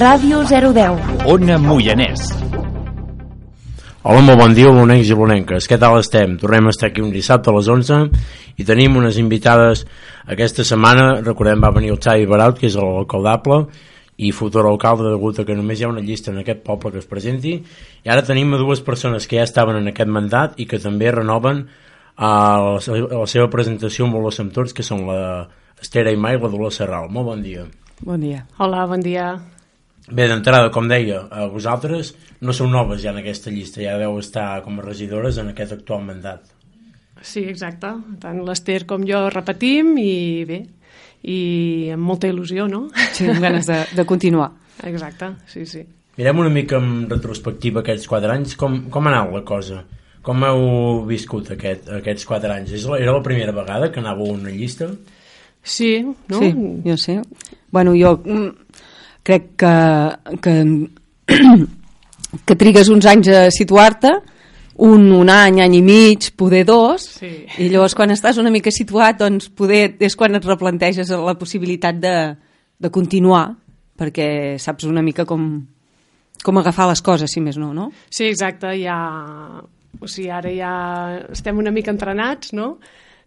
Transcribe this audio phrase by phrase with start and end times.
[0.00, 1.26] Ràdio 010.
[1.28, 2.22] Ona Moianès.
[4.00, 5.66] Hola, molt bon dia, bonencs i bonenques.
[5.68, 6.38] Què tal estem?
[6.40, 7.98] Tornem a estar aquí un dissabte a les 11
[8.56, 9.82] i tenim unes invitades
[10.24, 11.18] aquesta setmana.
[11.20, 13.66] Recordem, va venir el Xavi Barat, que és l'alcaldable
[14.16, 17.04] i futur alcalde degut a que només hi ha una llista en aquest poble que
[17.04, 20.64] es presenti i ara tenim a dues persones que ja estaven en aquest mandat i
[20.64, 21.66] que també renoven
[22.16, 25.22] a la, a la seva presentació amb Olors amb Tots que són la
[25.76, 27.12] Estera i Mai i la Dolors Serral.
[27.12, 27.68] Molt bon dia.
[28.00, 28.46] Bon dia.
[28.56, 29.34] Hola, bon dia.
[30.08, 34.16] Bé, d'entrada, com deia, a vosaltres no sou noves ja en aquesta llista, ja deu
[34.18, 36.48] estar com a regidores en aquest actual mandat.
[37.20, 37.92] Sí, exacte.
[38.22, 40.60] Tant l'Ester com jo repetim i bé,
[41.28, 41.38] i
[41.92, 42.86] amb molta il·lusió, no?
[43.12, 44.50] Sí, amb ganes de, de continuar.
[44.88, 45.84] Exacte, sí, sí.
[46.16, 49.84] Mirem una mica en retrospectiva aquests quatre anys, com, com ha anat la cosa?
[50.24, 50.64] Com heu
[51.08, 52.74] viscut aquest, aquests quatre anys?
[52.76, 54.90] És la, era la primera vegada que anàveu a una llista?
[55.62, 56.40] Sí, no?
[56.40, 56.50] Sí,
[56.84, 57.20] jo sé.
[57.70, 58.69] Bueno, jo mm,
[59.26, 59.74] crec que,
[60.42, 60.54] que,
[62.46, 64.12] que trigues uns anys a situar-te,
[64.80, 67.32] un, un any, any i mig, poder dos, Sí.
[67.60, 71.98] i llavors quan estàs una mica situat, doncs poder, és quan et replanteges la possibilitat
[72.00, 72.14] de,
[72.80, 73.50] de continuar,
[74.00, 75.50] perquè saps una mica com,
[76.42, 77.90] com agafar les coses, si més no, no?
[78.08, 78.96] Sí, exacte, ja...
[80.00, 80.68] O sigui, ara ja
[81.34, 82.76] estem una mica entrenats, no?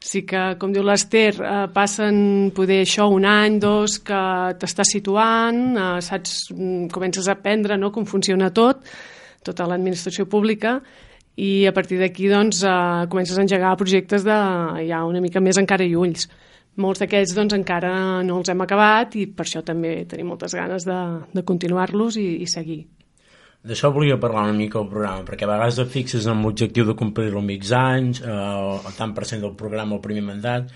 [0.04, 4.20] Sí que, com diu l'Ester, eh, passen poder això un any, dos, que
[4.60, 8.84] t'està situant, eh, saps, mm, comences a aprendre no, com funciona tot,
[9.44, 10.82] tota l'administració pública,
[11.38, 14.40] i a partir d'aquí doncs, eh, comences a engegar projectes de
[14.90, 16.28] ja una mica més encara i ulls.
[16.76, 20.84] Molts d'aquests doncs, encara no els hem acabat i per això també tenim moltes ganes
[20.84, 21.00] de,
[21.32, 22.84] de continuar-los i, i seguir.
[23.64, 26.98] D'això volia parlar una mica al programa, perquè a vegades et fixes en l'objectiu de
[27.00, 30.68] complir-lo en mig anys, eh, el tant per cent del programa al primer mandat.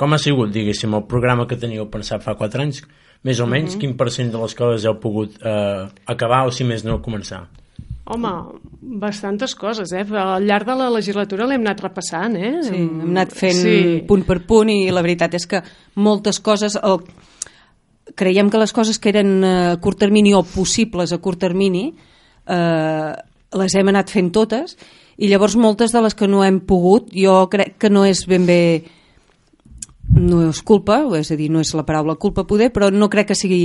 [0.00, 2.80] Com ha sigut, diguéssim, el programa que teníeu pensat fa 4 anys?
[3.28, 6.86] Més o menys, quin percent de les coses heu pogut eh, acabar o, si més
[6.88, 7.42] no, començar?
[8.10, 8.30] Home,
[8.80, 10.06] bastantes coses, eh?
[10.16, 12.54] Al llarg de la legislatura l'hem anat repassant, eh?
[12.64, 13.74] Sí, hem anat fent Sí.
[14.08, 15.60] punt per punt i la veritat és que
[16.00, 16.80] moltes coses...
[16.80, 17.02] El...
[18.16, 21.92] Creiem que les coses que eren a curt termini o possibles a curt termini
[22.50, 23.12] eh,
[23.60, 24.76] les hem anat fent totes
[25.20, 28.46] i llavors moltes de les que no hem pogut jo crec que no és ben
[28.48, 28.60] bé
[30.10, 33.30] no és culpa, és a dir, no és la paraula culpa poder, però no crec
[33.30, 33.62] que sigui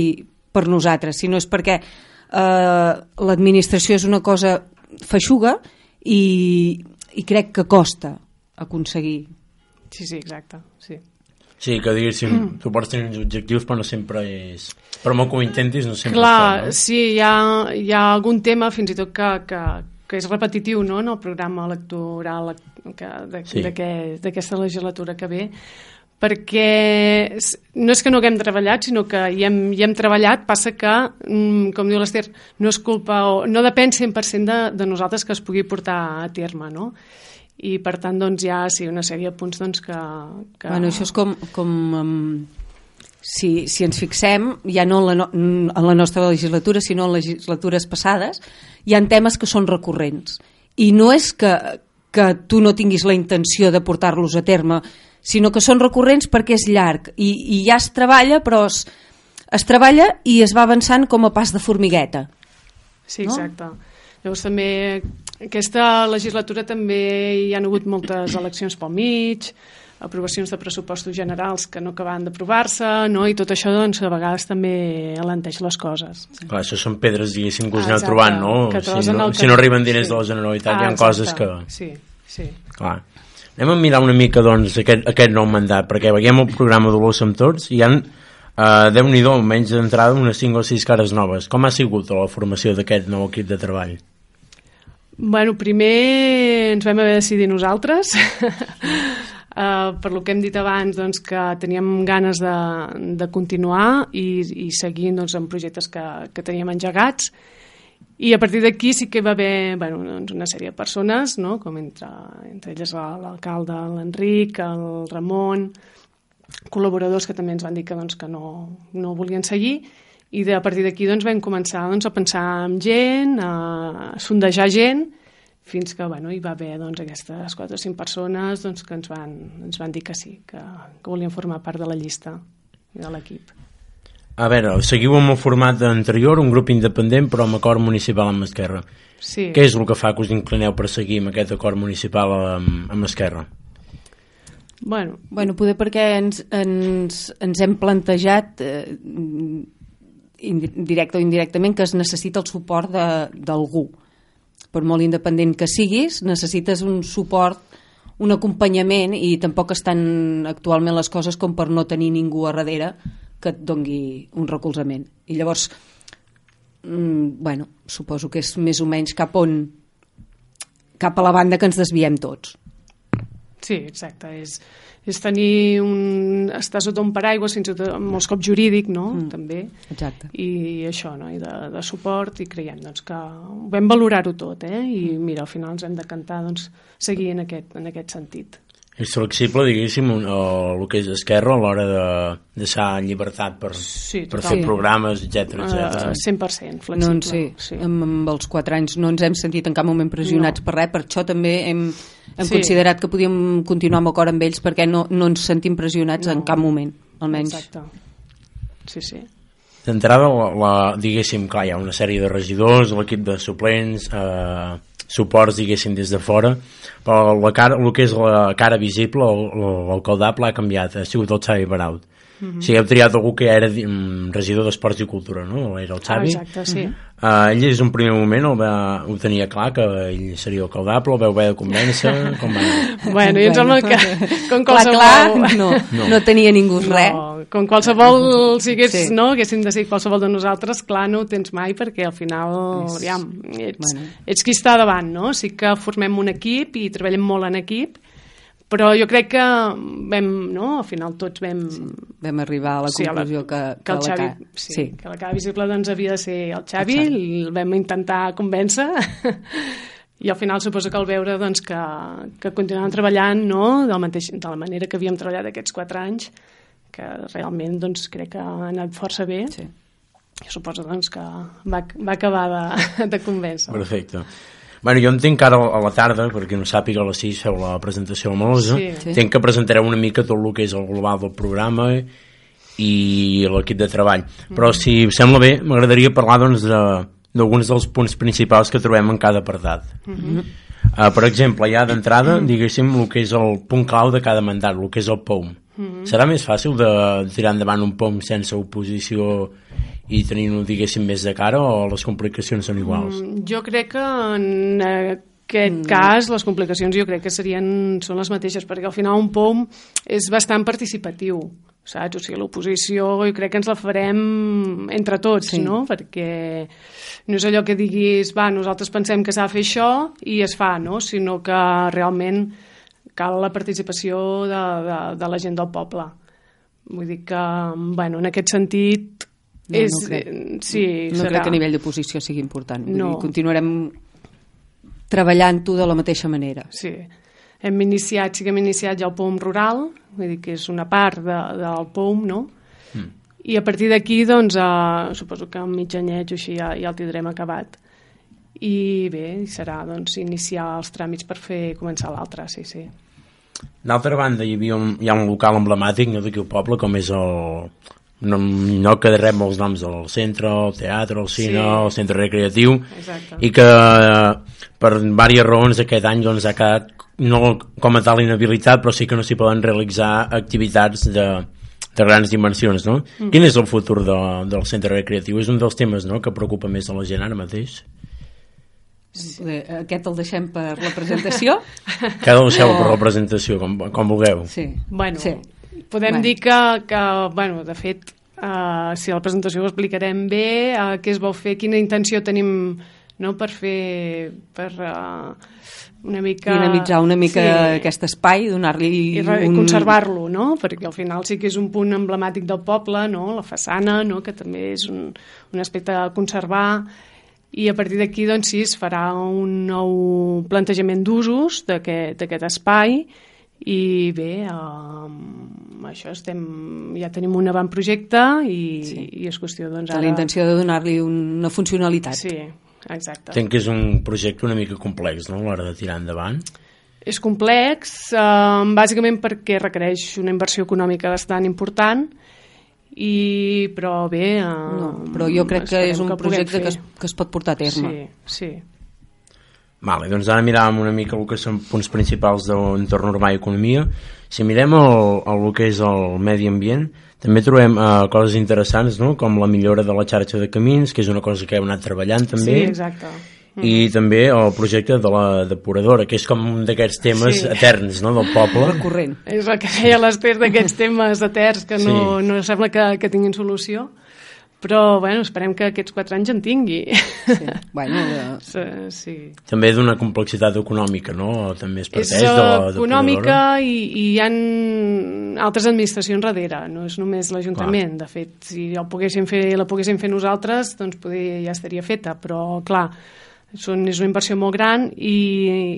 [0.54, 2.92] per nosaltres, sinó és perquè eh,
[3.28, 4.60] l'administració és una cosa
[5.02, 5.56] feixuga
[6.04, 6.78] i,
[7.18, 8.14] i crec que costa
[8.62, 9.26] aconseguir.
[9.90, 11.00] Sí, sí, exacte, sí.
[11.58, 12.58] Sí, que diguéssim, mm.
[12.60, 14.68] tu pots tenir uns objectius però no sempre és...
[15.02, 16.72] Per molt que ho intentis no sempre Clar, es fa, no?
[16.72, 17.32] sí, hi ha,
[17.72, 19.60] hi ha algun tema fins i tot que, que,
[20.06, 21.00] que és repetitiu no?
[21.00, 22.54] en el programa electoral
[22.96, 23.62] que- de- Sí.
[23.64, 25.42] d'aquesta legislatura que ve,
[26.20, 27.36] perquè
[27.76, 30.92] no és que no haguem treballat, sinó que hi hem, hi hem treballat, passa que,
[31.28, 32.24] mm, com diu l'Ester,
[32.58, 36.28] no és culpa, o no depèn 100% de, de nosaltres que es pugui portar a
[36.32, 36.92] terme, no?
[37.56, 39.96] I per tant, doncs, hi ha sí, una sèrie de punts doncs, que,
[40.60, 40.68] que...
[40.68, 42.18] Bueno, això és com, com um,
[43.26, 47.16] si, si ens fixem, ja no en la, no, en la nostra legislatura, sinó en
[47.16, 48.42] legislatures passades,
[48.84, 50.38] hi han temes que són recurrents.
[50.76, 51.52] I no és que,
[52.12, 54.82] que tu no tinguis la intenció de portar-los a terme,
[55.26, 58.84] sinó que són recurrents perquè és llarg i, i ja es treballa, però es,
[59.50, 62.28] es treballa i es va avançant com a pas de formigueta.
[63.06, 63.34] Sí, no?
[63.34, 63.72] exacte.
[64.22, 64.68] Llavors també
[65.44, 67.00] aquesta legislatura també
[67.48, 69.50] hi han hagut moltes eleccions pel mig,
[70.00, 73.26] aprovacions de pressupostos generals que no acabaven d'aprovar-se, no?
[73.28, 76.26] i tot això doncs, a vegades també alenteix les coses.
[76.42, 78.54] Clar, això són pedres, diguéssim, que us Ah, aneu trobant, no?
[78.80, 80.12] Si no, si no arriben diners Sí.
[80.12, 81.06] de la Generalitat, Ah, hi ha exacte.
[81.06, 81.48] coses que...
[81.68, 81.92] Sí,
[82.26, 82.50] sí.
[82.76, 83.02] Clar.
[83.56, 87.22] Anem a mirar una mica, doncs, aquest, aquest nou mandat, perquè veiem el programa d'Olors
[87.22, 91.48] amb tots i hi ha, eh, Déu-n'hi-do, almenys d'entrada, unes 5 o 6 cares noves.
[91.48, 93.96] Com ha sigut la formació d'aquest nou equip de treball?
[95.18, 98.12] Bueno, primer ens vam haver de decidir nosaltres,
[99.56, 102.56] uh, per lo que hem dit abans, doncs, que teníem ganes de,
[103.16, 106.04] de continuar i, i seguir doncs, amb projectes que,
[106.36, 107.32] que teníem engegats.
[108.20, 111.56] I a partir d'aquí sí que va haver bueno, doncs una sèrie de persones, no?
[111.60, 112.08] com entre,
[112.50, 115.70] entre elles l'alcalde, l'Enric, el Ramon,
[116.72, 119.78] col·laboradors que també ens van dir que, doncs, que no, no volien seguir,
[120.30, 124.68] i de, a partir d'aquí doncs, vam començar doncs, a pensar en gent, a sondejar
[124.72, 125.04] gent,
[125.66, 129.10] fins que bueno, hi va haver doncs, aquestes 4 o 5 persones doncs, que ens
[129.10, 129.36] van,
[129.66, 130.62] ens van dir que sí, que,
[131.02, 132.36] que volien formar part de la llista
[132.94, 133.54] i de l'equip.
[134.36, 138.44] A veure, seguiu amb el format anterior, un grup independent però amb acord municipal amb
[138.44, 138.82] Esquerra.
[139.16, 139.48] Sí.
[139.56, 142.90] Què és el que fa que us inclineu per seguir amb aquest acord municipal amb,
[142.92, 143.46] amb Esquerra?
[144.82, 148.82] Bueno, Bueno, poder perquè ens, ens, ens hem plantejat eh,
[150.46, 153.86] directe o indirectament que es necessita el suport d'algú.
[154.72, 157.60] Per molt independent que siguis, necessites un suport,
[158.18, 162.94] un acompanyament i tampoc estan actualment les coses com per no tenir ningú a darrere
[163.40, 165.04] que et dongui un recolzament.
[165.26, 165.68] I llavors,
[166.82, 169.58] mm, bueno, suposo que és més o menys cap on
[170.98, 172.56] cap a la banda que ens desviem tots.
[173.60, 174.30] Sí, exacte.
[174.40, 174.60] És,
[175.06, 176.50] és tenir un...
[176.56, 179.28] estar sota un paraigua, fins i tot molts cops jurídic, no?, mm.
[179.32, 179.60] també.
[179.94, 180.30] Exacte.
[180.42, 183.20] I això, no?, i de, de suport, i creiem doncs, que
[183.72, 184.82] vam valorar-ho tot, eh?
[184.82, 186.68] I mira, al final ens hem de cantar, doncs,
[186.98, 188.60] seguir en aquest, en aquest sentit.
[188.96, 190.36] És flexible, diguéssim, o
[190.80, 195.58] el que és Esquerra a l'hora de deixar llibertat per, Sí, per fer programes, etc
[195.58, 196.14] Uh, etc.
[196.16, 196.96] 100% flexible.
[196.96, 197.76] No, sí, sí.
[197.76, 200.64] Amb, amb els quatre anys no ens hem sentit en cap moment pressionats No.
[200.64, 201.92] per res, per això també hem,
[202.38, 202.54] hem Sí.
[202.54, 206.32] considerat que podíem continuar amb acord amb ells perquè no, no ens sentim pressionats No.
[206.32, 207.52] en cap moment, almenys.
[207.52, 207.80] Exacte.
[208.86, 209.20] Sí, sí.
[209.86, 210.26] D'entrada,
[210.58, 214.72] la, diguéssim, clar, hi ha una sèrie de regidors, l'equip de suplents, eh,
[215.06, 216.56] suports, diguéssim, des de fora,
[217.06, 219.28] però la cara, el que és la cara visible,
[219.92, 222.02] l'alcaldable ha canviat, ha sigut el Xavi Baraut.
[222.40, 222.58] Mm -hmm.
[222.58, 225.78] O sigui, heu triat algú que era mm, regidor d'Esports i Cultura, no?
[225.78, 226.28] Era el Ah, Xavi.
[226.28, 226.88] exacte, sí.
[227.22, 231.14] Uh, ell des d'un primer moment el va, ho tenia clar que ell seria alcaldable,
[231.14, 233.12] el veu haver de convèncer com va anar?
[233.12, 233.96] Bueno, i em sembla que
[234.50, 235.40] com Clar, qualsevol...
[235.40, 236.08] clar, no, no.
[236.08, 237.12] no tenia ningú res.
[237.14, 239.14] No, com qualsevol, si hagués, Sí.
[239.14, 242.84] no, haguéssim de ser qualsevol de nosaltres, clar, no ho tens mai, perquè al final,
[242.84, 244.06] És- aviam, ets, bueno.
[244.26, 245.32] ets qui està davant, no?
[245.32, 247.96] Sí que formem un equip i treballem molt en equip,
[248.68, 249.42] però jo crec que
[250.10, 251.60] vam, no?, al final tots vam...
[252.26, 254.72] Vam arribar a la Sí, a la- conclusió que, que el la Xavi, cara- sí,
[254.74, 254.86] sí.
[254.98, 257.42] que la cara visible doncs havia de ser el Xavi, El Xavi.
[257.44, 258.88] el vam intentar convèncer
[260.26, 261.78] i al final suposo que al veure doncs, que,
[262.40, 263.86] que continuàvem treballant no?
[263.86, 266.30] del mateix, de la manera que havíem treballat aquests quatre anys
[266.90, 267.04] que
[267.34, 269.66] realment doncs, crec que ha anat força bé Sí.
[270.42, 274.24] jo suposo doncs, que va, va acabar de, de convèncer Perfecte.
[274.82, 277.56] Bueno, jo entenc que ara a la tarda, perquè no sàpiga, a les 6 feu
[277.60, 279.14] la presentació a Molosa, Sí.
[279.14, 279.28] Sí.
[279.28, 281.90] que presentareu una mica tot el que és el global del programa
[282.78, 284.24] i l'equip de treball.
[284.54, 286.80] Però si us sembla bé, m'agradaria parlar doncs, de
[287.36, 289.82] d'alguns dels punts principals que trobem en cada apartat.
[290.06, 294.72] Uh, per exemple, ja d'entrada, diguéssim, el que és el punt clau de cada mandat,
[294.76, 295.50] el que és el POM.
[296.08, 296.88] Serà més fàcil de
[297.34, 299.50] tirar endavant un POM sense oposició
[300.08, 303.20] i tenint-ho, diguéssim, més de cara o les complicacions són iguals?
[303.22, 304.02] Mm, Jo crec que
[304.36, 305.86] en aquest mm.
[305.90, 309.64] cas les complicacions jo crec que serien, són les mateixes, perquè al final un POM
[310.06, 311.40] és bastant participatiu,
[311.86, 312.18] saps?
[312.18, 315.60] O sigui, l'oposició jo crec que ens la farem entre tots, Sí.
[315.62, 315.84] no?
[315.86, 316.28] Perquè
[317.28, 319.90] no és allò que diguis, va, nosaltres pensem que s'ha de fer això
[320.26, 321.00] i es fa, no?
[321.00, 321.60] Sinó que
[321.94, 322.52] realment
[323.16, 326.04] cal la participació de, de, de la gent del poble.
[326.90, 327.44] Vull dir que,
[327.96, 329.24] bueno, en aquest sentit,
[329.68, 330.26] No, és, no crec.
[330.26, 330.82] eh, sí,
[331.12, 331.28] no serà.
[331.30, 332.84] crec que a nivell d'oposició sigui important.
[332.86, 333.08] Vull No.
[333.14, 333.70] dir, continuarem
[335.08, 336.66] treballant-ho de la mateixa manera.
[336.70, 336.92] Sí,
[337.62, 340.86] hem iniciat, sí que hem iniciat ja el POM rural, vull dir que és una
[340.88, 342.40] part de, del POM, no?
[342.94, 343.08] Mm.
[343.46, 346.90] I a partir d'aquí, doncs, eh, suposo que en mig anyet o així ja, ja
[346.90, 347.76] el tindrem acabat.
[348.60, 352.86] I bé, serà doncs, iniciar els tràmits per fer començar l'altre, sí, sí.
[353.86, 356.96] D'altra banda, hi havia un, hi ha un local emblemàtic no, d'aquí al poble, com
[356.96, 357.70] és el
[358.20, 361.84] no, no que rep molts noms del centre, el teatre, el cine, Sí.
[361.84, 363.36] el centre recreatiu, Exacte.
[363.40, 364.30] i que eh,
[364.78, 369.06] per diverses raons aquest any doncs, ha quedat no com a tal inhabilitat, però sí
[369.06, 371.26] que no s'hi poden realitzar activitats de,
[371.96, 373.02] de grans dimensions, no?
[373.18, 373.30] Mm.
[373.32, 374.16] Quin és el futur de,
[374.52, 375.38] del centre recreatiu?
[375.40, 377.82] És un dels temes no, que preocupa més a la gent ara mateix?
[379.46, 381.56] Eh, Aquest el deixem per la presentació?
[382.26, 384.44] Cada deixeu per la presentació, com, com vulgueu.
[384.52, 384.66] Sí.
[384.90, 385.32] Bueno, sí.
[385.88, 386.22] Podem Bueno.
[386.22, 387.02] dir que, que
[387.34, 391.34] bueno, de fet, uh, si a la presentació ho explicarem bé, uh, què es vol
[391.34, 392.78] fer, quina intenció tenim
[393.18, 395.32] no, per fer, per uh,
[396.04, 396.52] una mica...
[396.52, 397.78] Dinamitzar una mica Sí.
[397.80, 399.56] aquest espai, donar-li i un...
[399.56, 400.54] conservar-lo, no?
[400.60, 403.34] Perquè al final sí que és un punt emblemàtic del poble, no?
[403.38, 404.20] La façana, no?
[404.22, 405.12] Que també és un,
[405.52, 406.84] un aspecte a conservar
[407.56, 413.06] i a partir d'aquí doncs, sí, es farà un nou plantejament d'usos d'aquest aquest espai
[413.64, 416.42] i bé, eh, això estem,
[417.00, 419.06] ja tenim un avantprojecte i, sí.
[419.22, 420.02] i és qüestió doncs, ara...
[420.04, 422.20] la intenció de donar-li una funcionalitat.
[422.20, 422.36] Sí,
[422.90, 423.32] exacte.
[423.32, 426.42] Entenc que és un projecte una mica complex, no?, a l'hora de tirar endavant.
[427.06, 432.06] És complex, eh, bàsicament perquè requereix una inversió econòmica bastant important
[432.96, 434.38] i però bé...
[434.40, 434.46] Eh,
[434.80, 437.54] no, però jo crec que és un que projecte que es, que es pot portar
[437.56, 437.92] a terme.
[438.24, 438.50] Sí, sí.
[439.84, 443.84] Vale, doncs ara miràvem una mica el que són punts principals d'entorn urbà i economia.
[444.32, 444.86] Si mirem el,
[445.20, 446.88] el, el que és el medi ambient,
[447.22, 449.14] també trobem uh, coses interessants, no?
[449.20, 451.84] com la millora de la xarxa de camins, que és una cosa que hem anat
[451.84, 452.60] treballant també.
[452.64, 453.14] Sí, exacte
[453.64, 457.46] i també el projecte de la depuradora, que és com un d'aquests temes sí.
[457.54, 458.66] eterns no, del poble.
[458.74, 459.14] Recurrent.
[459.24, 462.26] És el que deia l'Ester d'aquests temes eterns que no, sí.
[462.28, 463.88] no sembla que, que tinguin solució
[464.66, 466.80] però bueno, esperem que aquests quatre anys en tingui.
[467.26, 467.36] Sí.
[467.76, 468.00] Bueno,
[468.42, 469.14] sí, sí.
[469.46, 471.54] També d'una complexitat econòmica, no?
[471.58, 474.26] També es parteix és de la econòmica i, i hi ha
[475.46, 477.94] altres administracions darrere, no és només l'Ajuntament.
[478.00, 482.16] De fet, si el poguéssim fer, la poguéssim fer nosaltres, doncs poder, ja estaria feta,
[482.18, 482.88] però clar,
[483.54, 485.18] són, és una inversió molt gran i,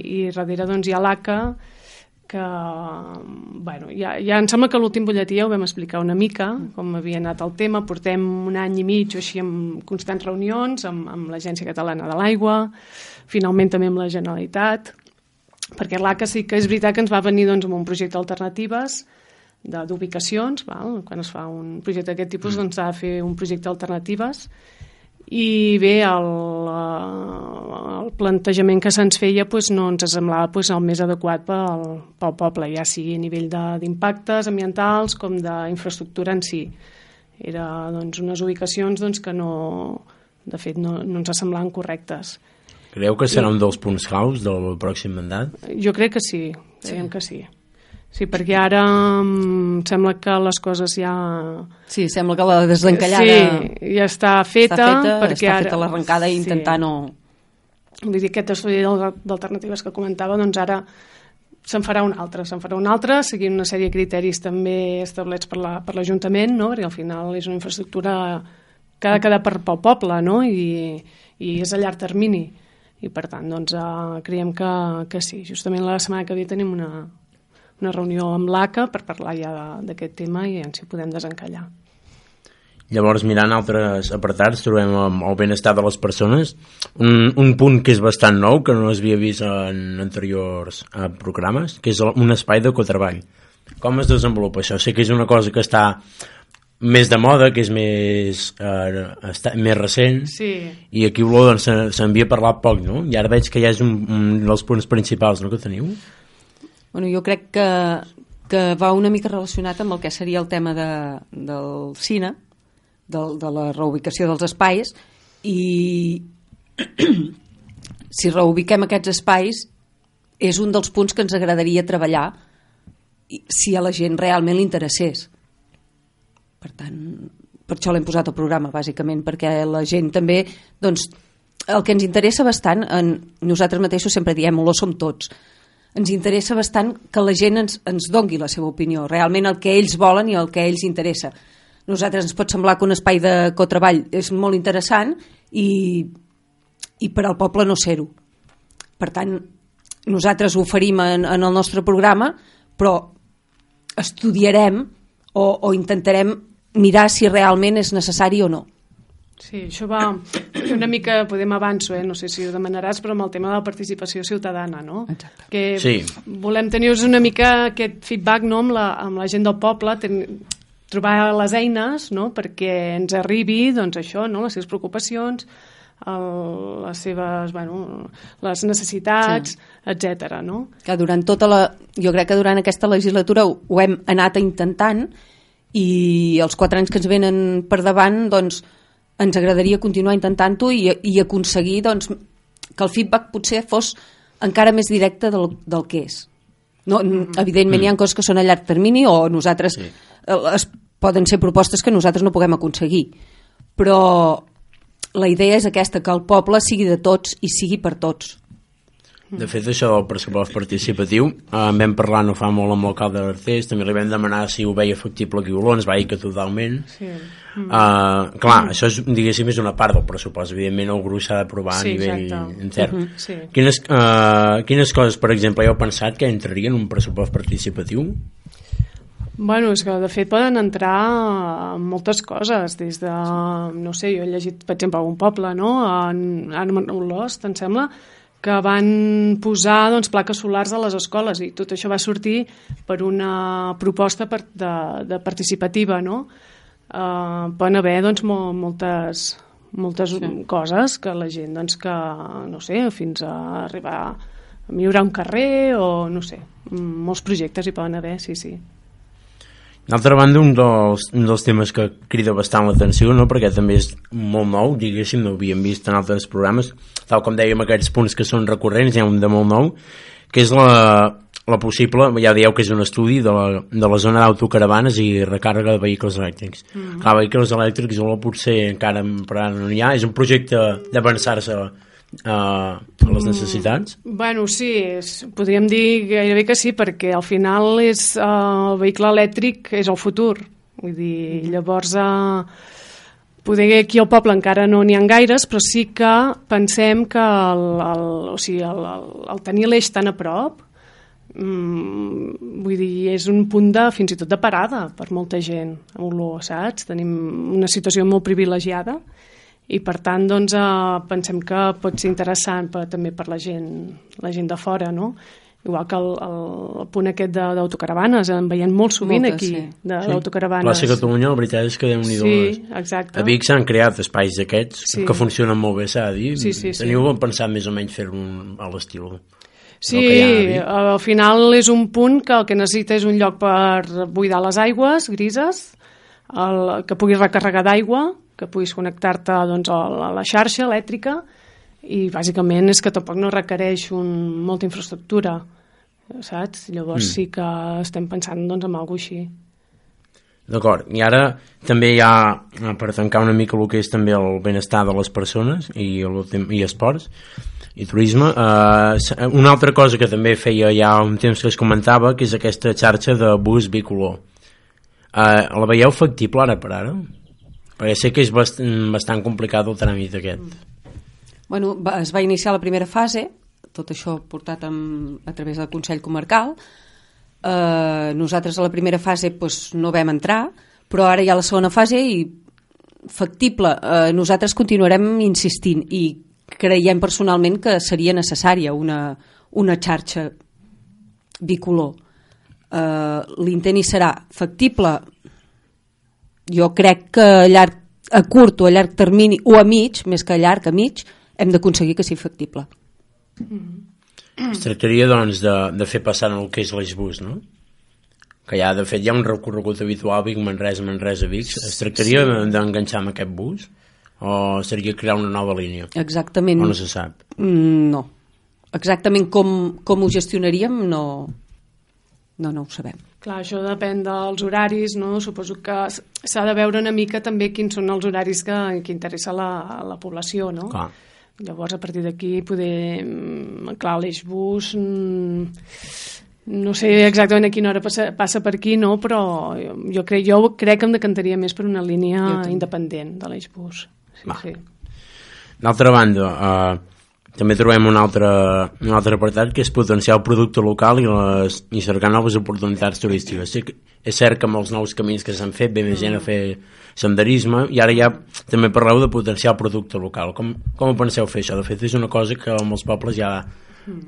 [0.00, 1.42] i darrere doncs, hi ha l'ACA
[2.28, 6.50] que bueno, ja, ja em sembla que l'últim butlletí ja ho vam explicar una mica,
[6.76, 10.84] com havia anat el tema, portem un any i mig o així amb constants reunions
[10.84, 12.58] amb, amb l'Agència Catalana de l'Aigua,
[13.32, 14.92] finalment també amb la Generalitat,
[15.80, 19.00] perquè l'ACA sí que és veritat que ens va venir doncs, amb un projecte d'alternatives,
[19.64, 22.60] d'ubicacions, quan es fa un projecte d'aquest tipus mm.
[22.60, 24.44] doncs s'ha de fer un projecte d'alternatives
[25.30, 26.28] i bé, el,
[27.98, 31.84] el plantejament que se'ns feia pues, no ens semblava pues, el més adequat pel,
[32.20, 33.50] pel poble, ja sigui a nivell
[33.82, 36.62] d'impactes ambientals com d'infraestructura en si.
[37.38, 39.50] Era doncs, unes ubicacions doncs, que no,
[40.48, 42.38] de fet no, no ens semblaven correctes.
[42.94, 45.52] Creu que serà I, un dels punts claus del pròxim mandat?
[45.76, 46.42] Jo crec que sí,
[46.80, 47.12] creiem sí.
[47.12, 47.44] que sí.
[48.10, 48.80] Sí, perquè ara
[49.20, 51.12] em sembla que les coses ja...
[51.86, 53.36] Sí, sembla que la desencallada...
[53.36, 54.74] Sí, ja està feta.
[54.74, 56.84] Està feta, perquè està feta l'arrencada i intentar sí.
[56.86, 56.92] no...
[58.00, 60.78] Vull dir, aquest estudi d'alternatives que comentava, doncs ara
[61.68, 65.50] se'n farà un altre, se'n farà un altre, seguint una sèrie de criteris també establerts
[65.50, 65.58] per
[65.96, 66.70] l'Ajuntament, la, no?
[66.72, 68.14] perquè al final és una infraestructura
[68.98, 70.40] que ha de quedar per, pel poble, no?
[70.42, 70.96] I,
[71.38, 72.46] i és a llarg termini.
[73.04, 74.70] I per tant, doncs, eh, creiem que,
[75.12, 75.44] que sí.
[75.46, 77.04] Justament la setmana que ve tenim una,
[77.82, 79.52] una reunió amb l'ACA per parlar ja
[79.84, 81.66] d'aquest tema i ens hi podem desencallar.
[82.88, 84.94] Llavors, mirant altres apartats, trobem
[85.28, 86.54] el benestar de les persones,
[86.96, 91.76] un, un punt que és bastant nou, que no havia vist en anteriors eh, programes,
[91.84, 93.20] que és un espai de cotreball.
[93.84, 94.80] Com es desenvolupa això?
[94.80, 95.84] Sé que és una cosa que està
[96.80, 99.04] més de moda, que és més, eh,
[99.34, 100.52] està, més recent, sí.
[100.88, 101.68] i aquí Olor doncs,
[102.00, 103.02] doncs, parlat poc, no?
[103.04, 105.90] I ara veig que ja és un, un dels punts principals no, que teniu.
[106.98, 107.64] Bueno, jo crec que,
[108.50, 110.86] que va una mica relacionat amb el que seria el tema de,
[111.30, 112.32] del cine,
[113.06, 114.88] de, de la reubicació dels espais,
[115.46, 116.18] i
[118.18, 119.60] si reubiquem aquests espais
[120.42, 122.24] és un dels punts que ens agradaria treballar
[123.46, 125.28] si a la gent realment li interessés.
[126.58, 126.96] Per tant,
[127.62, 130.40] per això l'hem posat al programa, bàsicament, perquè la gent també,
[130.82, 131.06] doncs,
[131.68, 133.14] el que ens interessa bastant, en,
[133.46, 135.30] nosaltres mateixos sempre diem, olor som tots,
[135.96, 139.74] ens interessa bastant que la gent ens, ens dongui la seva opinió, realment el que
[139.78, 141.32] ells volen i el que ells interessa.
[141.88, 145.14] Nosaltres ens pot semblar que un espai de cotreball és molt interessant
[145.50, 145.68] i,
[147.00, 148.08] i per al poble no ser-ho.
[148.98, 149.38] Per tant,
[150.08, 152.32] nosaltres ho oferim en, en el nostre programa,
[152.76, 152.94] però
[153.98, 154.82] estudiarem
[155.32, 156.34] o, o intentarem
[156.78, 158.66] mirar si realment és necessari o no.
[159.38, 160.02] Sí, això va
[160.74, 162.02] una mica, podem avanço, eh?
[162.04, 165.06] no sé si ho demanaràs, però amb el tema de la participació ciutadana, no?
[165.08, 165.48] Exacte.
[165.52, 165.96] Que sí.
[166.42, 168.62] volem tenir una mica aquest feedback no?
[168.64, 170.20] amb, la, amb la gent del poble, ten,
[170.88, 172.30] trobar les eines no?
[172.34, 174.46] perquè ens arribi doncs, això, no?
[174.46, 175.46] les seves preocupacions,
[176.08, 176.28] el,
[176.84, 178.08] les seves bueno,
[178.44, 179.60] les necessitats, sí.
[179.92, 180.40] etc.
[180.46, 180.66] No?
[180.84, 181.62] Que durant tota la,
[181.96, 185.06] jo crec que durant aquesta legislatura ho, ho hem anat intentant
[185.76, 188.62] i els quatre anys que ens venen per davant doncs,
[189.18, 192.10] ens agradaria continuar intentant-ho i, i aconseguir doncs,
[192.74, 193.94] que el feedback potser fos
[194.44, 196.20] encara més directe del, del que és.
[196.88, 197.84] No, evidentment mm.
[197.84, 199.88] hi ha coses que són a llarg termini o nosaltres sí.
[200.24, 203.08] Eh, es, poden ser propostes que nosaltres no puguem aconseguir
[203.78, 204.00] però
[205.14, 208.34] la idea és aquesta, que el poble sigui de tots i sigui per tots.
[209.28, 213.20] De fet, això del pressupost participatiu, eh, en vam parlar no fa molt amb l'alcalde
[213.20, 216.06] d'Artés, també li vam demanar si ho veia factible aquí a Oló, ens va dir
[216.08, 216.80] que totalment.
[216.88, 217.10] Sí.
[217.58, 217.66] Mm.
[217.66, 218.72] Uh, clar, mm.
[218.72, 221.92] això és, diguéssim, és una part del pressupost, evidentment el gruix s'ha d'aprovar Sí, a
[221.92, 222.62] nivell exacte.
[222.62, 222.96] intern.
[222.96, 223.38] Mhm, sí.
[223.52, 228.14] quines, uh, quines coses, per exemple, heu pensat que entrarien en un pressupost participatiu?
[229.40, 233.10] Bueno, és que de fet poden entrar en moltes coses, des de,
[233.74, 235.70] no sé, jo he llegit, per exemple, un poble, no?,
[236.08, 237.88] en, en Olost, em sembla,
[238.44, 238.88] que van
[239.42, 242.44] posar doncs, plaques solars a les escoles i tot això va sortir
[242.86, 244.72] per una proposta per, de,
[245.10, 246.22] de participativa, no?
[246.88, 249.34] Uh, poden haver doncs, mo, moltes,
[249.76, 250.32] moltes sí.
[250.48, 251.94] coses que la gent, doncs, que,
[252.48, 253.34] no sé, fins a
[253.66, 254.16] arribar a
[254.68, 256.38] millorar un carrer o, no sé,
[256.70, 258.54] molts projectes hi poden haver, sí, sí.
[259.88, 263.24] D'altra banda, un dels, un dels temes que crida bastant l'atenció, no?
[263.28, 266.74] perquè també és molt nou, diguéssim, no ho havíem vist en altres programes,
[267.08, 269.70] tal com dèiem, aquests punts que són recurrents, hi ha un de molt nou,
[270.28, 270.68] que és la,
[271.48, 275.08] la possible, ja dieu que és un estudi de la, de la zona d'autocaravanes i
[275.24, 276.66] recàrrega de vehicles elèctrics.
[276.74, 277.00] Mm -hmm.
[277.00, 280.56] Clar, vehicles elèctrics potser encara ara no n'hi ha, és un projecte
[280.92, 281.54] d'avançar-se
[282.24, 283.98] a les necessitats?
[284.04, 288.82] Mm, bueno, sí, és, podríem dir gairebé que sí, perquè al final és, uh, el
[288.82, 290.36] vehicle elèctric és el futur.
[290.82, 291.94] Vull dir, llavors...
[291.98, 292.76] Uh,
[293.48, 296.14] poder aquí al poble encara no n'hi ha gaires, però sí que
[296.52, 298.02] pensem que el, el,
[298.34, 300.58] o sigui, el, el, el tenir l'eix tan a prop
[301.32, 305.72] mm, vull dir, és un punt de, fins i tot de parada per molta gent
[305.96, 306.90] a Olor, saps?
[306.90, 307.14] Tenim
[307.56, 308.98] una situació molt privilegiada
[309.68, 313.68] i per tant doncs, eh, pensem que pot ser interessant per, també per la gent,
[314.22, 315.14] la gent de fora, no?
[315.66, 319.46] Igual que el, el, el punt aquest de- d'autocaravanes, en veiem molt sovint Moltes, aquí,
[319.48, 319.62] sí.
[319.82, 320.08] de- Sí.
[320.08, 320.64] d'autocaravanes.
[320.64, 323.18] Plaça Catalunya, la veritat és que déu nhi Sí, exacte.
[323.20, 325.04] A Vic s'han creat espais d'aquests Sí.
[325.04, 326.38] que funcionen molt bé, s'ha de dir.
[326.38, 326.84] Sí, sí, sí.
[326.84, 329.18] Teniu pensat més o menys fer-un a l'estil
[329.80, 330.62] Sí, ha a Vic?
[330.94, 334.56] al final és un punt que el que necessita és un lloc per buidar les
[334.58, 335.74] aigües grises,
[336.34, 341.16] el, que puguis recarregar d'aigua, que puguis connectar-te doncs, a la- xarxa elèctrica
[341.82, 344.08] i bàsicament és que tampoc no requereix un,
[344.46, 345.40] molta infraestructura,
[346.20, 346.68] saps?
[346.70, 347.12] Llavors Mm.
[347.14, 347.46] sí que
[347.82, 349.28] estem pensant doncs, en alguna així.
[350.48, 351.36] D'acord, i ara
[351.66, 352.40] també hi ha,
[352.80, 356.22] per tancar una mica el que és també el benestar de les persones i, el,
[356.56, 357.10] i esports
[357.76, 362.14] i turisme, eh, una altra cosa que també feia ja un temps que es comentava,
[362.16, 364.16] que és aquesta xarxa de bus bicolor.
[365.12, 366.94] Eh, la veieu factible ara per ara?
[367.78, 370.58] Perquè sé que és bastant, bastant complicat el tràmit aquest.
[371.48, 373.28] Bueno, va, es va iniciar la primera fase,
[373.72, 376.54] tot això portat amb, a través del Consell Comarcal.
[377.38, 380.48] Eh, nosaltres a la primera fase pues, no vam entrar,
[380.90, 382.18] però ara hi ha la segona fase i
[383.08, 383.76] factible.
[383.78, 386.02] Eh, nosaltres continuarem insistint i
[386.58, 389.14] creiem personalment que seria necessària una,
[389.60, 390.28] una xarxa
[391.40, 391.94] bicolor.
[392.68, 394.96] Eh, L'intent hi serà factible
[396.52, 397.76] jo crec que a, llarg,
[398.12, 401.04] a curt o a llarg termini o a mig, més que a llarg, a mig,
[401.38, 402.66] hem d'aconseguir que sigui factible.
[404.48, 407.38] Es tractaria, doncs, de, de fer passar el que és l'Eixbus, no?
[408.48, 411.50] Que ja, de fet, hi ha un recorregut habitual Vic-Manresa, Manresa-Vic.
[411.68, 412.36] Es tractaria sí.
[412.54, 413.66] d'enganxar amb aquest bus?
[414.18, 415.90] O seria crear una nova línia?
[416.00, 416.62] Exactament.
[416.64, 417.26] O no se sap?
[417.36, 418.06] Mm, No.
[418.76, 421.02] Exactament com, com ho gestionaríem, no,
[422.36, 422.98] no, no ho sabem.
[423.18, 425.16] Clar, això depèn dels horaris, no?
[425.20, 429.32] Suposo que s'ha de veure una mica també quins són els horaris que, que interessa
[429.34, 429.48] la,
[429.88, 430.68] la població, no?
[430.70, 430.86] Clar.
[431.42, 433.02] Llavors, a partir d'aquí, poder...
[433.04, 434.72] mm, Clar, l'Eixbus...
[434.78, 435.42] mm,
[436.48, 438.94] No sé exactament a quina hora passa, passa per aquí, no?
[439.02, 439.18] Però
[439.92, 443.82] jo, crec, jo crec que em decantaria més per una línia independent de l'Eixbus.
[444.16, 444.38] Sí, Va.
[444.40, 444.54] sí.
[445.60, 446.97] D'altra banda, eh,
[447.38, 448.28] també trobem un altre,
[448.82, 452.98] un altre apartat que és potenciar el producte local i, les, i cercar noves oportunitats
[453.02, 453.52] turístiques.
[453.54, 453.62] Sí,
[454.02, 456.40] és cert que amb els nous camins que s'han fet ve més gent a fer
[456.98, 458.10] senderisme i ara ja
[458.50, 460.34] també parleu de potenciar el producte local.
[460.34, 461.58] Com, com ho penseu fer això?
[461.58, 463.32] De fet, és una cosa que en molts pobles ja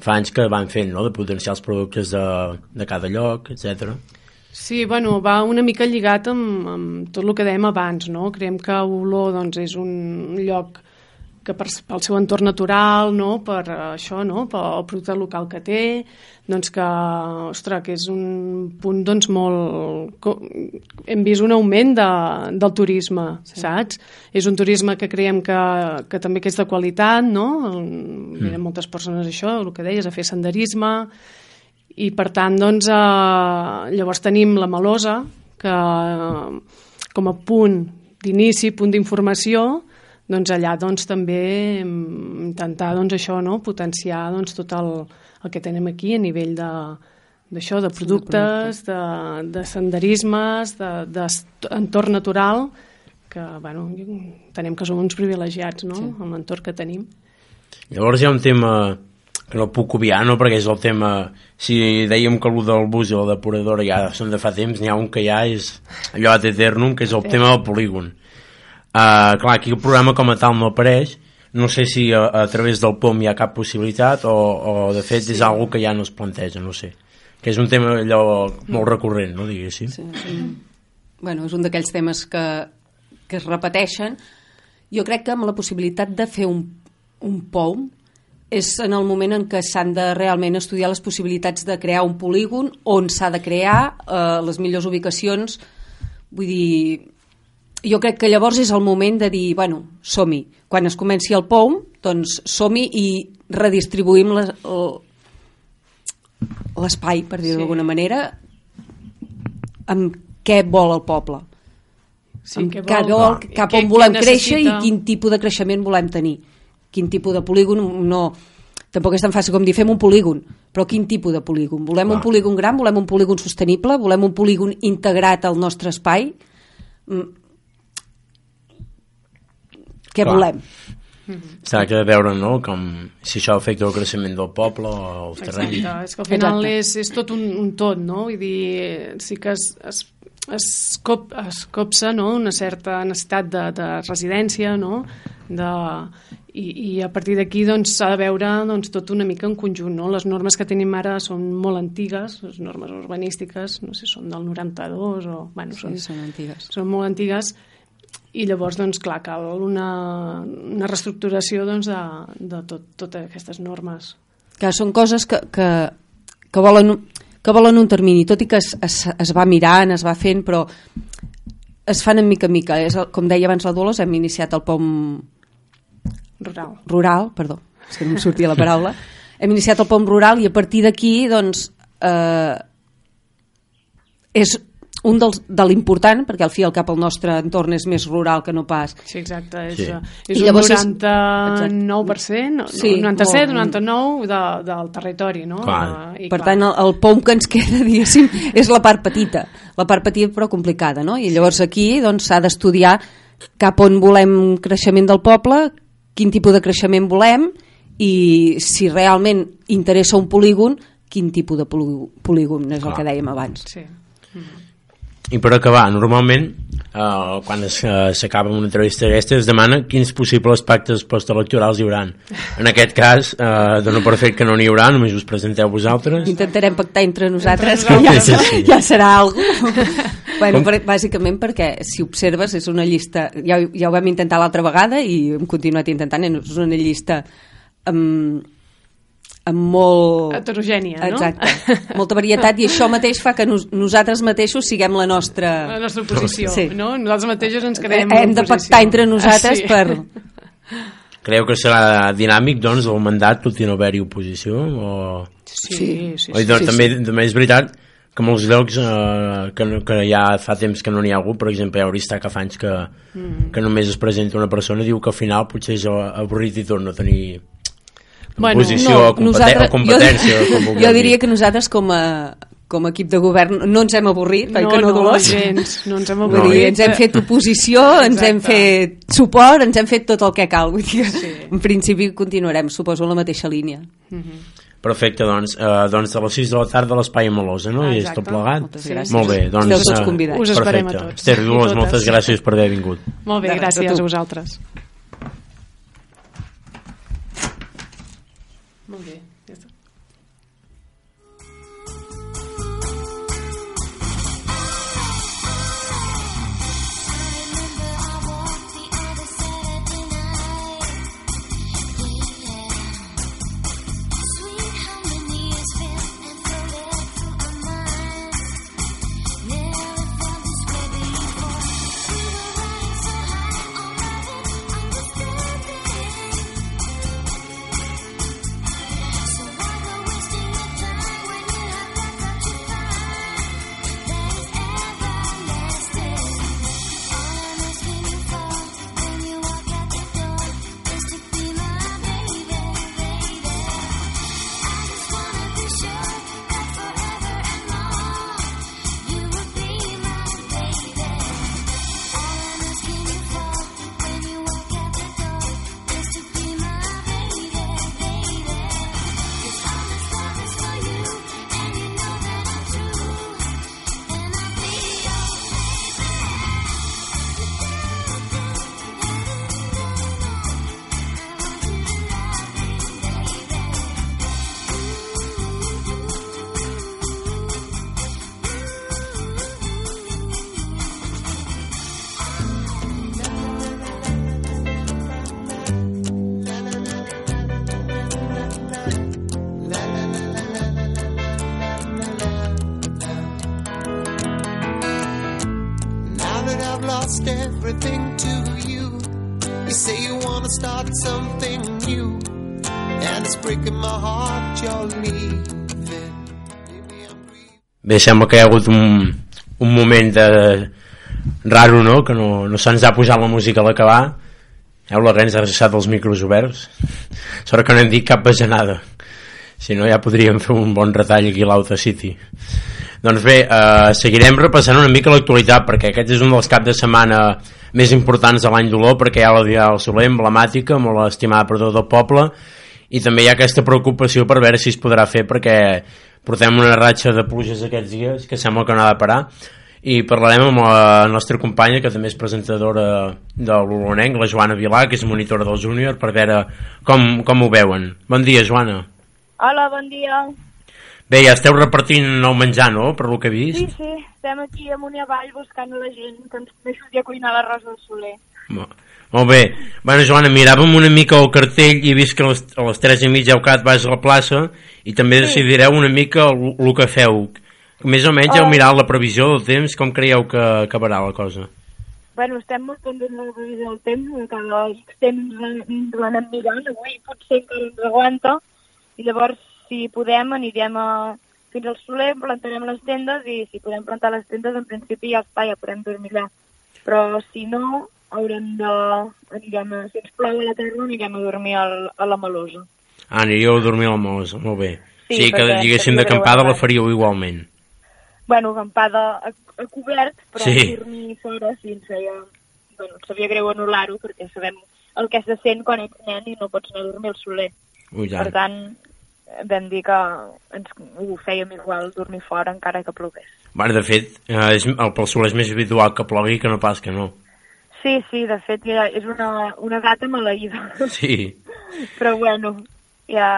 [0.02, 1.06] fa anys que van fent, no?
[1.06, 2.24] de potenciar els productes de,
[2.76, 3.94] de cada lloc, etc.
[4.50, 8.32] Sí, bueno, va una mica lligat amb, amb tot el que dèiem abans, no?
[8.34, 10.82] Creiem que Olor doncs, és un lloc
[11.44, 13.38] que per, pel seu entorn natural, no?
[13.44, 14.44] per eh, això, no?
[14.50, 15.82] pel producte local que té,
[16.50, 16.86] doncs que,
[17.48, 20.28] ostres, que és un punt doncs, molt...
[21.06, 22.08] Hem vist un augment de,
[22.60, 23.60] del turisme, sí.
[23.62, 24.00] saps?
[24.36, 25.60] És un turisme que creiem que,
[26.10, 27.48] que també que és de qualitat, no?
[27.72, 28.40] Mm.
[28.42, 30.92] Venen moltes persones això, el que deies, a fer senderisme,
[32.00, 35.20] i per tant doncs, eh, llavors tenim la Malosa
[35.60, 36.80] que eh,
[37.16, 37.80] com a punt
[38.20, 39.64] d'inici, punt d'informació
[40.30, 41.42] doncs allà doncs, també
[41.82, 43.58] mm, intentar doncs, això, no?
[43.66, 44.92] potenciar doncs, tot el,
[45.44, 46.70] el que tenim aquí a nivell de
[47.50, 48.96] d'això, de productes, de,
[49.50, 52.68] de senderismes, d'entorn de, natural,
[53.30, 53.88] que bueno,
[54.54, 55.98] tenem que som uns privilegiats no?
[55.98, 56.12] sí.
[56.22, 57.08] amb l'entorn que tenim.
[57.90, 58.70] Llavors hi ha un tema
[59.50, 60.36] que no puc obviar, no?
[60.38, 61.10] perquè és el tema
[61.58, 64.90] si dèiem que el del bus i la depuradora ja són de fa temps, n'hi
[64.90, 65.72] ha un que ja és
[66.14, 67.34] allò ad eternum, que és el sí.
[67.34, 68.12] tema del polígon
[68.94, 71.18] uh, clar, aquí el programa com a tal no apareix
[71.52, 75.02] no sé si a, a través del POM hi ha cap possibilitat o, o de
[75.02, 75.34] fet sí.
[75.34, 76.94] és algo que ja no es planteja, no sé
[77.40, 79.88] que és un tema allò molt recurrent, no diguéssim.
[79.92, 80.34] Sí, sí.
[81.20, 82.44] Bueno, és un d'aquells temes que,
[83.28, 84.18] que es repeteixen.
[84.92, 86.62] Jo crec que amb la possibilitat de fer un,
[87.24, 87.88] un POM
[88.50, 92.16] és en el moment en què s'han de realment estudiar les possibilitats de crear un
[92.18, 95.60] polígon, on s'ha de crear eh, les millors ubicacions.
[96.34, 97.12] Vull dir,
[97.84, 100.44] jo crec que llavors és el moment de dir, bueno, som-hi.
[100.68, 103.06] Quan es comenci el POM, doncs som-hi i
[103.50, 104.52] redistribuïm les,
[106.78, 107.62] l'espai, per dir-ho sí.
[107.62, 108.24] d'alguna manera,
[109.90, 110.16] amb
[110.46, 111.40] què vol el poble.
[112.44, 114.78] Sí, amb què vol, vol, cap on volem créixer necessita...
[114.78, 116.38] i quin tipus de creixement volem tenir
[116.90, 118.22] quin tipus de polígon no,
[118.90, 120.42] tampoc és tan fàcil com dir fem un polígon,
[120.74, 121.84] però quin tipus de polígon?
[121.86, 122.18] Volem Clar.
[122.18, 126.32] un polígon gran, volem un polígon sostenible, volem un polígon integrat al nostre espai?
[127.06, 127.28] Mm.
[130.14, 130.34] Què Clar.
[130.34, 130.62] volem?
[131.62, 132.56] S'ha de veure no?
[132.64, 132.86] com,
[133.22, 135.76] si això afecta el creixement del poble o el terreny.
[135.78, 138.24] Exacte, és que al final és, és tot un, un tot, no?
[138.26, 140.02] Vull dir, sí que es, es,
[140.50, 140.68] es,
[141.06, 142.32] cop, es copsa no?
[142.40, 145.04] una certa necessitat de, de residència, no?
[145.50, 145.70] de,
[146.54, 149.56] i, i a partir d'aquí doncs, s'ha doncs, de veure doncs, tot una mica en
[149.58, 149.94] conjunt.
[149.96, 150.10] No?
[150.10, 154.46] Les normes que tenim ara són molt antigues, les normes urbanístiques, no sé, són del
[154.50, 155.42] 92 o...
[155.54, 156.70] Bueno, són, sí, són antigues.
[156.74, 157.54] Són molt antigues
[158.32, 159.86] i llavors, doncs, clar, cal una,
[160.44, 162.00] una reestructuració doncs, de,
[162.52, 164.14] de tot, totes aquestes normes.
[164.60, 165.68] Que són coses que, que,
[166.50, 166.94] que, volen,
[167.42, 170.44] que volen un termini, tot i que es, es, es va mirant, es va fent,
[170.46, 170.62] però
[171.90, 172.78] es fan en mica en mica.
[172.78, 174.86] És el, com deia abans la Dolors, hem iniciat el POM
[176.46, 176.76] rural.
[176.86, 178.94] Rural, perdó, és que no em sortia la paraula.
[179.40, 181.70] hem iniciat el POM rural i a partir d'aquí, doncs,
[182.04, 182.56] eh,
[184.36, 184.54] és
[185.08, 188.42] un dels, de l'important, perquè al fi al cap el nostre entorn és més rural
[188.44, 188.92] que no pas.
[189.08, 189.86] Sí, exacte, és, sí.
[190.34, 192.74] és un 99%, és...
[192.82, 195.62] sí, 97, 99 de, del territori, no?
[195.64, 195.88] Clar.
[195.88, 195.94] Uh,
[196.26, 196.48] I per clar.
[196.50, 199.42] tant, el, el POM que ens queda, diguéssim, és la part petita,
[199.78, 201.14] la part petita però complicada, no?
[201.16, 202.94] I llavors aquí doncs, s'ha doncs, d'estudiar
[203.60, 205.70] cap on volem creixement del poble,
[206.14, 207.48] quin tipus de creixement volem
[208.00, 210.76] i si realment interessa un polígon,
[211.10, 212.92] quin tipus de polígon, és Clar.
[212.92, 213.64] el que dèiem abans.
[213.66, 213.80] Sí.
[213.80, 214.59] Mm -hmm.
[215.30, 216.48] I per acabar, normalment,
[216.90, 222.00] eh, quan eh, s'acaba una entrevista d'aquesta, es demana quins possibles pactes postelectorals hi haurà.
[222.58, 226.26] En aquest cas, eh, dono per fet que no n'hi haurà, només us presenteu vosaltres.
[226.28, 228.62] Intentarem pactar entre nosaltres, que ja, sí, sí.
[228.66, 229.86] ja serà alguna
[230.40, 233.28] bueno, per, bàsicament perquè, si observes, és una llista...
[233.46, 237.22] Ja, ja ho vam intentar l'altra vegada i hem continuat intentant, és una llista...
[237.86, 238.40] Um,
[239.48, 240.36] amb molt...
[240.36, 241.08] Heterogènia, no?
[241.16, 245.52] Exacte, molta varietat i això mateix fa que nos, nosaltres mateixos siguem la nostra...
[245.70, 246.68] La nostra posició, sí.
[246.76, 246.92] no?
[247.00, 249.68] Nosaltres mateixos ens quedem Hem de pactar entre nosaltres ah, sí.
[249.70, 250.88] per...
[251.26, 254.56] Creieu que serà dinàmic, doncs, el mandat, tot i no haver-hi oposició?
[254.56, 254.90] O...
[255.44, 256.32] Sí, sí, sí.
[256.32, 257.02] Oi, doncs, sí, també, sí.
[257.04, 257.74] també és veritat
[258.16, 261.50] que molts llocs eh, que, que ja fa temps que no n'hi ha algú, per
[261.52, 262.72] exemple, Eurista que fa anys que,
[263.14, 263.50] mm.
[263.54, 266.94] que només es presenta una persona, diu que al final potser és avorrit i torna
[266.94, 267.20] a tenir
[268.40, 270.38] bueno, posició no, o, competència, nosaltres, o competència.
[270.38, 272.04] Jo, com jo diria que nosaltres com a,
[272.70, 275.98] com a equip de govern no ens hem avorrit, no, que no, no gens, no
[275.98, 276.54] ens hem avorrit.
[276.54, 278.06] Dir, ens hem fet oposició, Exacte.
[278.12, 280.70] ens hem fet suport, ens hem fet tot el que cal.
[280.74, 281.34] Vull dir, sí.
[281.50, 283.82] En principi continuarem, suposo, en la mateixa línia.
[284.10, 284.22] Mhm.
[284.22, 284.58] -huh.
[284.80, 287.82] Perfecte, doncs, eh, doncs de les 6 de la tarda a l'Espai Molosa, no?
[287.82, 288.62] Ah, I és tot plegat?
[288.62, 289.12] Moltes gràcies.
[289.12, 289.66] Molt bé, doncs...
[289.66, 290.40] Esteu tots convidats.
[290.40, 291.14] Us esperem a tots.
[291.20, 292.98] Esther Dolors, moltes gràcies per haver vingut.
[293.26, 294.56] Molt bé, gràcies a vosaltres.
[298.90, 299.29] Molt
[407.90, 409.08] Bé, sembla que hi ha hagut un,
[409.58, 410.26] un moment de
[411.50, 414.02] raro, no?, que no, no se'ns ha posat la música a l'acabar.
[414.90, 416.68] Heu la ens ha deixat els micros oberts.
[417.48, 418.76] Sort que no hem dit cap bajanada.
[419.58, 422.12] Si no, ja podríem fer un bon retall aquí a l'Auta City.
[423.02, 426.74] Doncs bé, eh, seguirem repassant una mica l'actualitat, perquè aquest és un dels caps de
[426.78, 427.18] setmana
[427.74, 431.48] més importants de l'any d'Olor, perquè hi ha la Dia del Soler emblemàtica, molt estimada
[431.48, 432.28] per tot el poble,
[432.90, 435.58] i també hi ha aquesta preocupació per veure si es podrà fer, perquè
[436.24, 439.20] portem una ratxa de pluges aquests dies que sembla que no ha de parar,
[439.82, 444.82] i parlarem amb la nostra companya, que també és presentadora de l'Olonenc, la Joana Vilà,
[444.90, 446.42] que és monitora del júnior, per veure
[446.84, 447.94] com, com ho veuen.
[448.08, 448.82] Bon dia, Joana.
[449.40, 450.26] Hola, bon dia.
[451.10, 453.58] Bé, ja esteu repartint el menjar, no?, per lo que he vist.
[453.58, 457.32] Sí, sí, estem aquí amunt i avall buscant la gent que ens ajudi a cuinar
[457.34, 458.12] l'arròs del soler.
[458.52, 458.68] Mo-
[459.12, 459.54] Molt bé.
[459.82, 462.78] Bueno, Joana, miràvem una mica el cartell i he vist que a les, a les
[462.78, 464.50] 3 i mitja al cap vas a la plaça
[464.84, 465.24] i també Sí.
[465.26, 467.30] decidireu una mica el, el que feu.
[467.82, 468.50] Més o menys heu Oh.
[468.50, 471.48] mirat la previsió del temps, com creieu que acabarà la cosa?
[472.14, 474.68] Bueno, estem molt pendents de la previsió del temps, que cada
[475.00, 475.34] temps
[475.98, 478.36] l'anem mirant, avui potser encara ens aguanta,
[478.98, 481.16] i llavors, si podem, anirem a,
[481.50, 485.22] fins al soler, plantarem les tendes, i si podem plantar les tendes, en principi ja
[485.24, 486.28] està, ja podem dormir allà.
[486.84, 488.70] Però si no, haurem de...
[489.30, 492.64] Anirem a, si ens plou a la terra, anirem a dormir al, a la Melosa.
[493.08, 494.72] Ah, aniríeu a dormir a la Mosa, molt bé.
[495.08, 497.46] Sí, sí que diguéssim d'acampada la faríeu igualment.
[498.30, 500.76] bueno, acampada a, a cobert, però Sí.
[500.76, 502.12] dormir fora sí ens feia...
[502.78, 504.54] Bueno, ens sabia greu anul·lar-ho perquè sabem
[505.00, 507.48] el que se sent quan ets nen i no pots anar a dormir al soler.
[507.92, 508.22] Ui, ja.
[508.22, 508.54] Per tant,
[509.50, 509.98] vam dir que
[510.54, 513.26] ens, ho fèiem igual dormir fora encara que plogués.
[513.52, 516.60] Bueno, de fet, eh, és, el pel sol és més habitual que plogui que no
[516.62, 517.10] pas que no.
[517.82, 520.66] Sí, sí, de fet ja és una, una data maleïda.
[520.92, 521.32] Sí.
[521.98, 522.56] però bueno,
[523.08, 523.30] ja,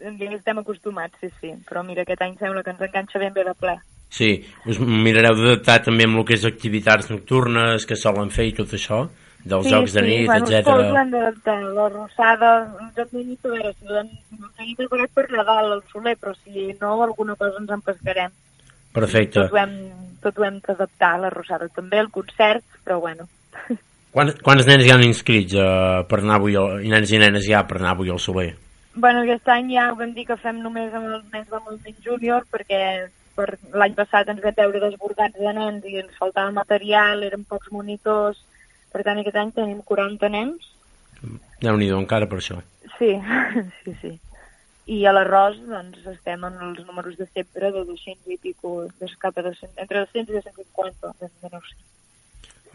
[0.00, 1.54] ja estem acostumats, sí, sí.
[1.68, 3.76] Però mira, aquest any sembla que ens enganxa ben bé de ple.
[4.12, 4.30] Sí,
[4.68, 8.74] us mirareu d'adaptar també amb el que és activitats nocturnes que solen fer i tot
[8.76, 9.06] això,
[9.42, 10.66] dels jocs de nit, bueno, etc.
[10.68, 14.10] Tots l'hem d'adaptar, la rosada, el joc de nit, a veure, si l'hem
[14.60, 18.34] hem preparat per Nadal, al soler, però si no, alguna cosa ens en pescarem.
[18.92, 19.40] Perfecte.
[19.40, 19.78] Tot ho hem,
[20.22, 23.30] tot ho hem d'adaptar, la rosada també, el concert, però bueno.
[24.12, 27.46] Quants, quants nens hi han inscrits uh, per anar avui, al, i nens i nenes
[27.48, 28.50] ja per anar avui al Soler?
[28.94, 32.44] Bueno, aquest any ja vam dir que fem només amb els nens del moviment júnior,
[32.52, 32.82] perquè
[33.36, 37.72] per l'any passat ens vam veure desbordats de nens i ens faltava material, eren pocs
[37.72, 38.42] monitors,
[38.92, 40.72] per tant aquest any tenim 40 nens,
[41.62, 42.58] Déu-n'hi-do encara per això.
[42.98, 43.14] Sí,
[43.82, 44.12] sí, sí.
[44.92, 49.10] I a l'arròs, doncs, estem en els números de sempre de 200 i pico, de
[49.22, 51.78] cap a 200, entre 200 i 250, ben bé no ho sé.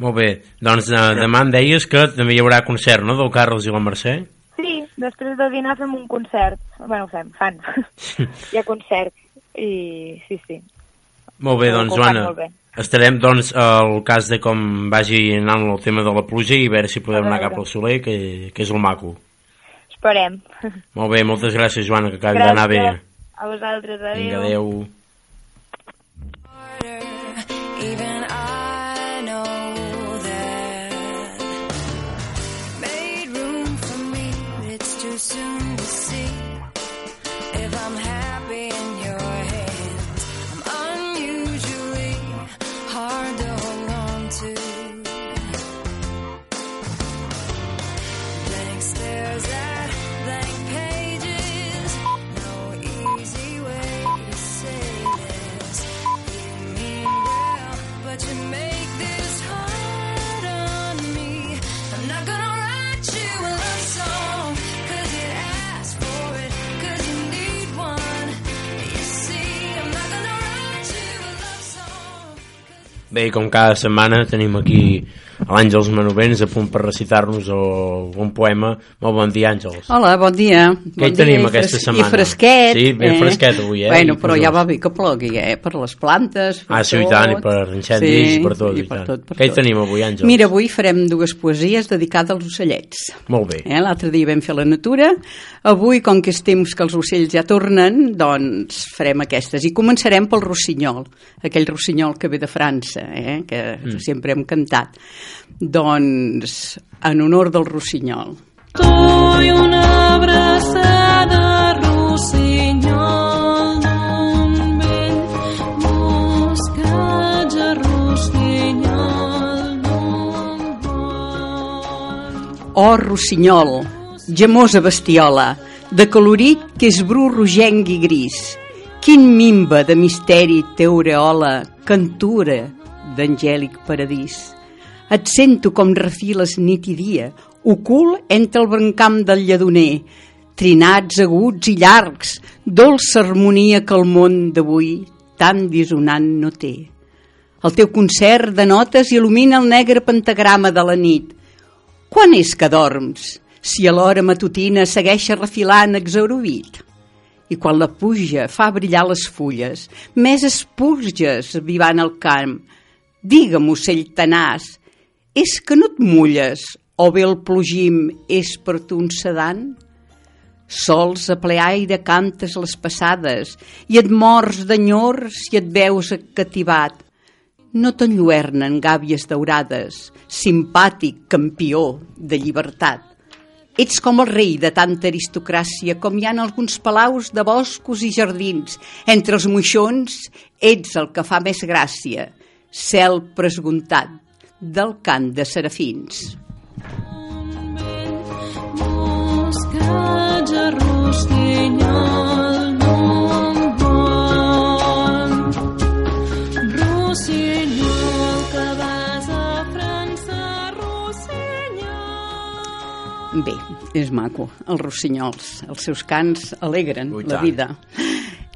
[0.03, 0.27] Molt bé,
[0.61, 3.81] doncs uh, demà em deies que també hi haurà concert, no?, del Carles i la
[3.81, 4.17] Mercè?
[4.57, 6.59] Sí, després de dinar fem un concert.
[6.79, 7.57] Bueno, fem, fan.
[8.51, 9.13] Hi ha concert.
[9.57, 10.59] I sí, sí.
[11.45, 12.49] Molt bé, doncs, Joana, bé.
[12.77, 16.73] estarem, doncs, al cas de com vagi anant el tema de la pluja i a
[16.77, 18.17] veure si podem anar cap al Soler, que,
[18.53, 19.15] que és el maco.
[19.93, 20.37] Esperem.
[20.97, 22.83] Molt bé, moltes gràcies, Joana, que acabi d'anar bé.
[23.37, 24.21] A vosaltres, adéu.
[24.21, 24.65] Vinga, adéu.
[73.17, 74.81] Bé, com cada setmana tenim aquí
[75.47, 78.73] l'Àngels Manovens a punt per recitar-nos un poema.
[79.03, 79.87] Molt bon dia, Àngels.
[79.93, 80.67] Hola, bon dia.
[80.75, 82.07] Què bon hi tenim dia, i aquesta setmana?
[82.07, 82.77] I fresquet.
[82.77, 83.91] Sí, ben fresquet avui, eh?
[83.91, 85.55] Bueno, I però ja va bé que plogui, eh?
[85.61, 87.13] Per les plantes, per Ah, sí, i tot.
[87.15, 89.07] tant, i per incendis, i per tot, i i per tant.
[89.07, 90.27] tot, per Què hi tenim avui, Àngels?
[90.27, 93.07] Mira, avui farem dues poesies dedicades als ocellets.
[93.29, 93.61] Molt bé.
[93.65, 93.79] Eh?
[93.79, 95.13] L'altre dia vam fer la natura.
[95.63, 99.63] Avui, com que és temps que els ocells ja tornen, doncs farem aquestes.
[99.63, 101.05] I començarem pel rossinyol,
[101.43, 103.43] aquell rossinyol que ve de França, eh?
[103.47, 103.99] que mm.
[104.03, 104.97] sempre hem cantat.
[105.59, 108.35] Doncs, en honor del rossinyol.
[108.77, 115.21] Doy una abraçada, rossinyol d'un vell
[115.83, 122.33] moscatge, rossinyol d'un bon.
[122.73, 123.81] Oh, rossinyol,
[124.27, 125.55] gemosa bestiola,
[125.89, 128.57] de colorit que és bru rogenc i gris.
[129.01, 132.67] Quin mimba de misteri t'aureola, cantura
[133.15, 134.56] d'angèlic paradís.
[135.13, 137.29] Et sento com refiles nit i dia,
[137.63, 140.01] ocult entre el brancam del lledoner,
[140.57, 144.91] trinats aguts i llargs, dolça harmonia que el món d'avui
[145.37, 146.75] tan dissonant no té.
[147.63, 151.31] El teu concert de notes il·lumina el negre pentagrama de la nit.
[152.09, 156.81] Quan és que dorms, si a l'hora matutina segueix refilant exaurovit?
[157.49, 162.57] I quan la puja fa brillar les fulles, més espurges vivant el camp.
[163.23, 164.67] Digue'm, ocell tenaç,
[165.37, 166.63] és que no et mulles
[166.97, 169.67] o bé el plogim és per tu un sedant?
[170.65, 173.53] Sols a ple aire cantes les passades
[173.93, 176.97] i et mors d'enyor si et veus cativat.
[177.77, 181.85] No t'enlluernen gàbies daurades, simpàtic campió
[182.17, 183.05] de llibertat.
[183.77, 188.01] Ets com el rei de tanta aristocràcia com hi ha en alguns palaus de boscos
[188.01, 188.81] i jardins.
[189.05, 190.23] Entre els moixons
[190.57, 192.31] ets el que fa més gràcia,
[192.73, 194.23] cel presguntat
[194.59, 196.37] del cant de serafins.
[213.37, 213.53] Bé,
[213.93, 215.49] és maco, els rossinyols.
[215.69, 217.69] Els seus cants alegren Ui, la vida.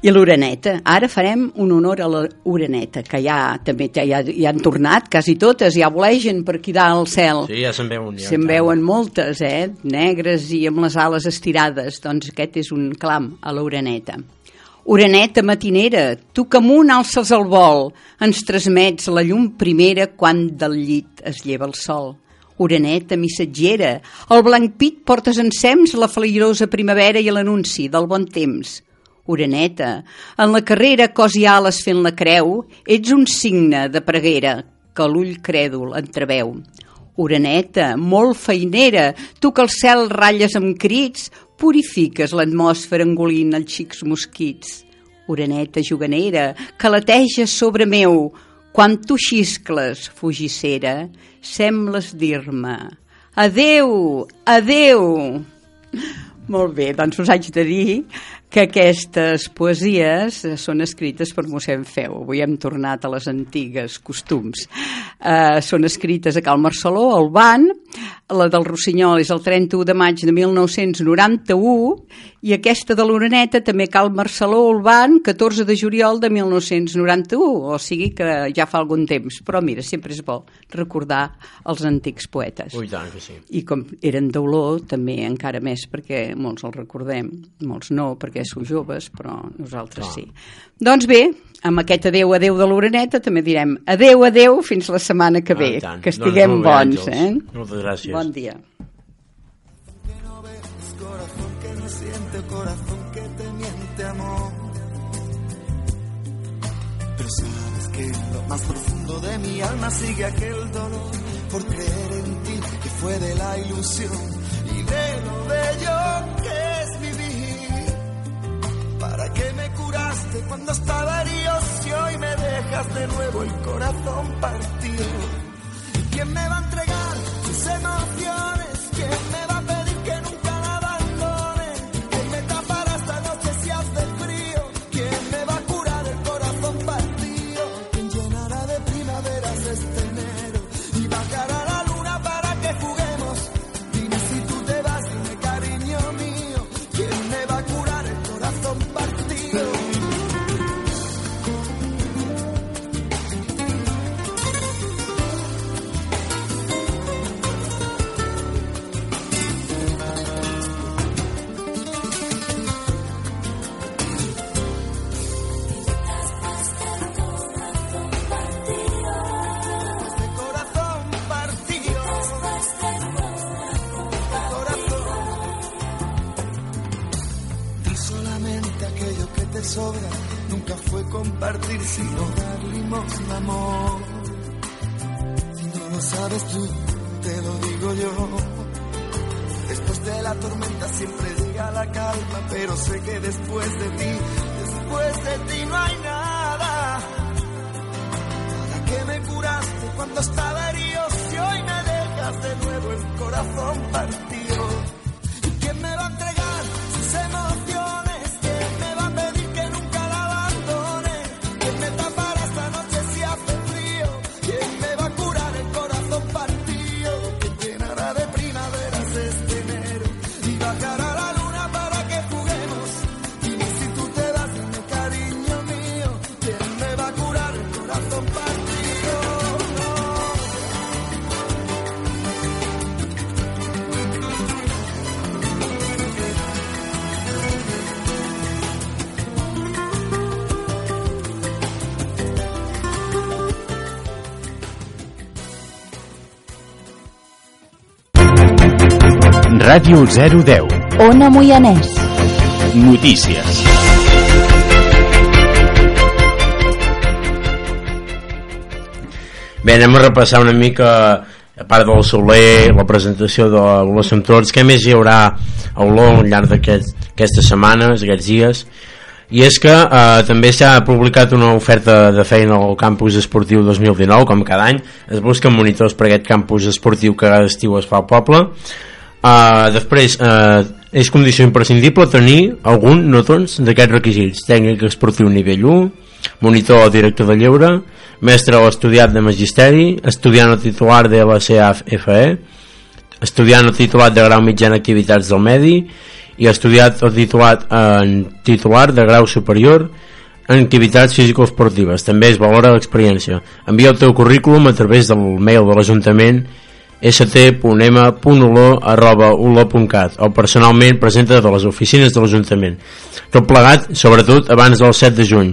[0.02, 0.80] I l'oreneta.
[0.82, 5.76] Ara farem un honor a l'oreneta, que ja també ja, ja, han tornat, quasi totes,
[5.78, 7.44] ja volegen per aquí dalt al cel.
[7.46, 8.18] Sí, ja se'n veuen.
[8.18, 9.70] Ja, Se'n veuen moltes, eh?
[9.86, 12.00] Negres i amb les ales estirades.
[12.02, 14.18] Doncs aquest és un clam a l'oreneta.
[14.90, 20.80] Oreneta matinera, tu que amunt alces el vol, ens transmets la llum primera quan del
[20.82, 22.16] llit es lleva el sol.
[22.58, 24.00] Oreneta missatgera,
[24.34, 28.80] el blanc pit portes ensems la felirosa primavera i l'anunci del bon temps.
[29.26, 30.02] Oreneta,
[30.38, 34.56] en la carrera cos i ales fent la creu, ets un signe de preguera
[34.92, 36.56] que l'ull crèdol entreveu.
[37.22, 41.28] Oreneta, molt feinera, tu que el cel ratlles amb crits,
[41.60, 44.80] purifiques l'atmosfera engolint els xics mosquits.
[45.30, 48.32] Oreneta juganera, que lateges sobre meu,
[48.72, 51.06] quan tu xiscles, fugissera,
[51.42, 52.76] sembles dir-me
[53.36, 55.04] Adeu, adeu!
[56.52, 57.94] Molt bé, doncs us haig de dir
[58.52, 62.18] que aquestes poesies eh, són escrites per mossèn Feu.
[62.20, 64.66] Avui hem tornat a les antigues costums.
[65.22, 67.64] Uh, són escrites a Cal Marceló, al Ban,
[68.32, 71.96] la del Rossinyol és el 31 de maig de 1991
[72.42, 77.38] i aquesta de l'Oreneta també Cal Marceló, al Ban, 14 de juliol de 1991,
[77.70, 79.38] o sigui que ja fa algun temps.
[79.46, 80.40] Però mira, sempre és bo
[80.74, 81.36] recordar
[81.70, 82.74] els antics poetes.
[82.78, 83.36] Ui, tant que sí.
[83.58, 87.30] I com eren d'olor, també encara més, perquè molts els recordem,
[87.68, 90.14] molts no, perquè sou joves, però nosaltres Clar.
[90.14, 90.26] sí.
[90.82, 91.20] Doncs bé,
[91.68, 95.58] amb aquest adeu, adeu de l'Oreneta, també direm adeu, adeu, fins la setmana que Ah,
[95.60, 95.78] ve.
[95.80, 96.00] tant.
[96.02, 97.08] que Doncs estiguem bé, bons, Àngels.
[97.14, 97.54] eh?
[97.54, 98.12] Moltes gràcies.
[98.12, 98.60] Bon dia.
[101.02, 104.52] corazón que no siente, corazón que te miente amor.
[107.16, 111.10] Pero sabes que en lo más profundo de mi alma sigue aquel dolor
[111.50, 114.18] por creer en ti que fue de la ilusión
[114.66, 115.98] y de lo bello
[116.42, 117.94] que es vivir.
[119.00, 124.26] ¿Para qué me curaste cuando estaba herido si hoy me dejas de nuevo el corazón
[124.40, 125.04] partido?
[126.12, 127.01] ¿Quién me va a entregar
[127.76, 128.90] emociones?
[128.94, 129.51] ¿Quién me
[180.50, 184.00] nunca fue compartir, sino dar limosna, amor.
[185.74, 186.68] No lo sabes tú,
[187.22, 188.12] te lo digo yo.
[189.68, 194.18] Después de la tormenta siempre llega la calma, pero sé que después de ti,
[194.60, 195.96] después de ti no hay
[249.72, 250.68] Ràdio 010.
[251.00, 251.94] Ona Moianès.
[252.76, 253.62] Notícies.
[259.64, 260.90] Bé, anem a repassar una mica
[261.56, 263.64] a part del Soler, la presentació de
[263.94, 268.64] les Centrals, què més hi haurà a Olor al llarg d'aquestes aquest, setmanes, aquests dies
[269.32, 274.28] i és que eh, també s'ha publicat una oferta de feina al campus esportiu 2019,
[274.28, 278.02] com cada any es busquen monitors per aquest campus esportiu que cada estiu es fa
[278.02, 278.50] al poble
[279.22, 284.46] Uh, després, uh, és condició imprescindible tenir algun no doncs, d'aquests requisits.
[284.48, 285.90] Tècnic esportiu nivell 1
[286.42, 287.70] monitor o director de lleure
[288.20, 292.22] mestre o estudiat de magisteri estudiant o titular de l'CAFE
[293.22, 295.76] estudiant o titulat de grau mitjà en activitats del medi
[296.42, 299.88] i estudiat o titulat en titular de grau superior
[300.48, 302.02] en activitats físico-esportives.
[302.02, 303.38] També es valora l'experiència.
[303.70, 306.42] Envia el teu currículum a través del mail de l'Ajuntament
[307.02, 308.22] st.m.olor.cat
[310.22, 312.76] o personalment presenta de les oficines de l'Ajuntament.
[313.34, 315.50] Tot plegat, sobretot, abans del 7 de juny.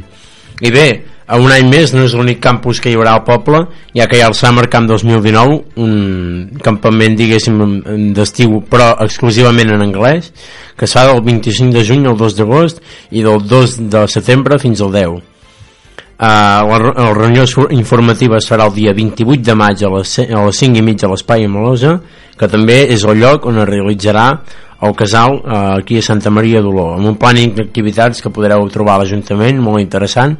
[0.61, 0.87] I bé,
[1.29, 3.59] a un any més no és l'únic campus que hi haurà al poble,
[3.93, 5.93] ja que hi ha el Summer Camp 2019, un
[6.65, 7.61] campament, diguéssim,
[8.17, 10.33] d'estiu, però exclusivament en anglès,
[10.75, 12.81] que es fa del 25 de juny al 2 d'agost
[13.13, 15.28] i del 2 de setembre fins al 10.
[16.19, 20.41] Uh, la, la reunió informativa es farà el dia 28 de maig a les, a
[20.43, 21.93] les 5 i mitja a l'Espai Amalosa
[22.35, 24.25] que també és el lloc on es realitzarà
[24.83, 28.97] el casal uh, aquí a Santa Maria d'Oló amb un plànic d'activitats que podreu trobar
[28.97, 30.35] a l'Ajuntament molt interessant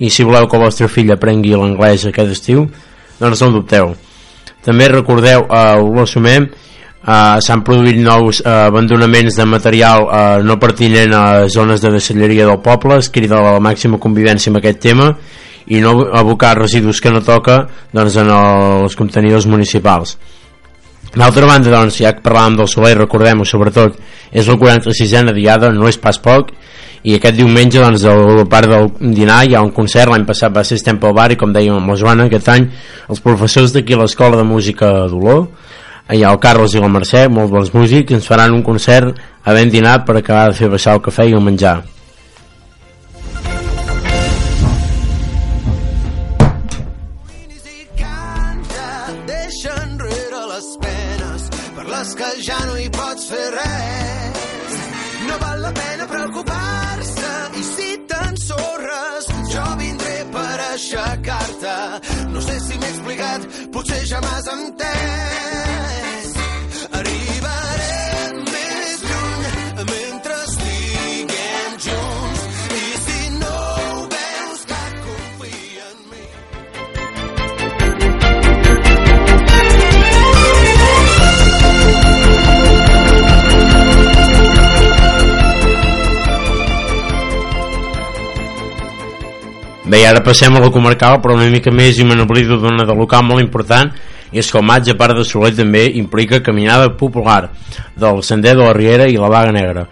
[0.00, 2.64] i si voleu que el vostre fill aprengui l'anglès aquest estiu
[3.20, 3.92] doncs no dubteu.
[4.64, 6.48] També recordeu a uh, Olor Sumem
[6.98, 12.48] Uh, s'han produït nous uh, abandonaments de material uh, no pertinent a zones de deixalleria
[12.48, 12.98] del poble.
[12.98, 15.12] Es crida la màxima convivència amb aquest tema
[15.68, 17.60] i no abocar residus que no toca
[17.94, 20.16] doncs, en els contenidors municipals.
[21.14, 23.96] D'altra banda, doncs, ja que parlàvem del Soler, recordem-ho, sobretot,
[24.32, 26.50] és la 46a diada, no és pas poc,
[27.06, 30.64] i aquest diumenge, doncs, a part del dinar hi ha un concert, l'any passat va
[30.66, 32.68] ser Estem pel bar, i com dèiem amb la Joana, aquest any,
[33.08, 35.46] els professors d'aquí a l'Escola de Música d'Olor,
[36.14, 39.70] hi ha el Carles i la Mercè, molt bons músics, ens faran un concert havent
[39.72, 41.78] dinat per acabar de fer baixar el cafè i el menjar.
[60.78, 62.28] aixecar-te.
[62.32, 65.27] No sé si m'he explicat, potser ja m'has entès.
[89.88, 93.24] I ara passem a la comarcal, però una mica més i me d'una de local
[93.24, 93.88] molt important,
[94.30, 97.48] i és que el maig, a part de Soler, també implica caminada popular
[97.96, 99.86] del Sender de la Riera i la Vaga Negra.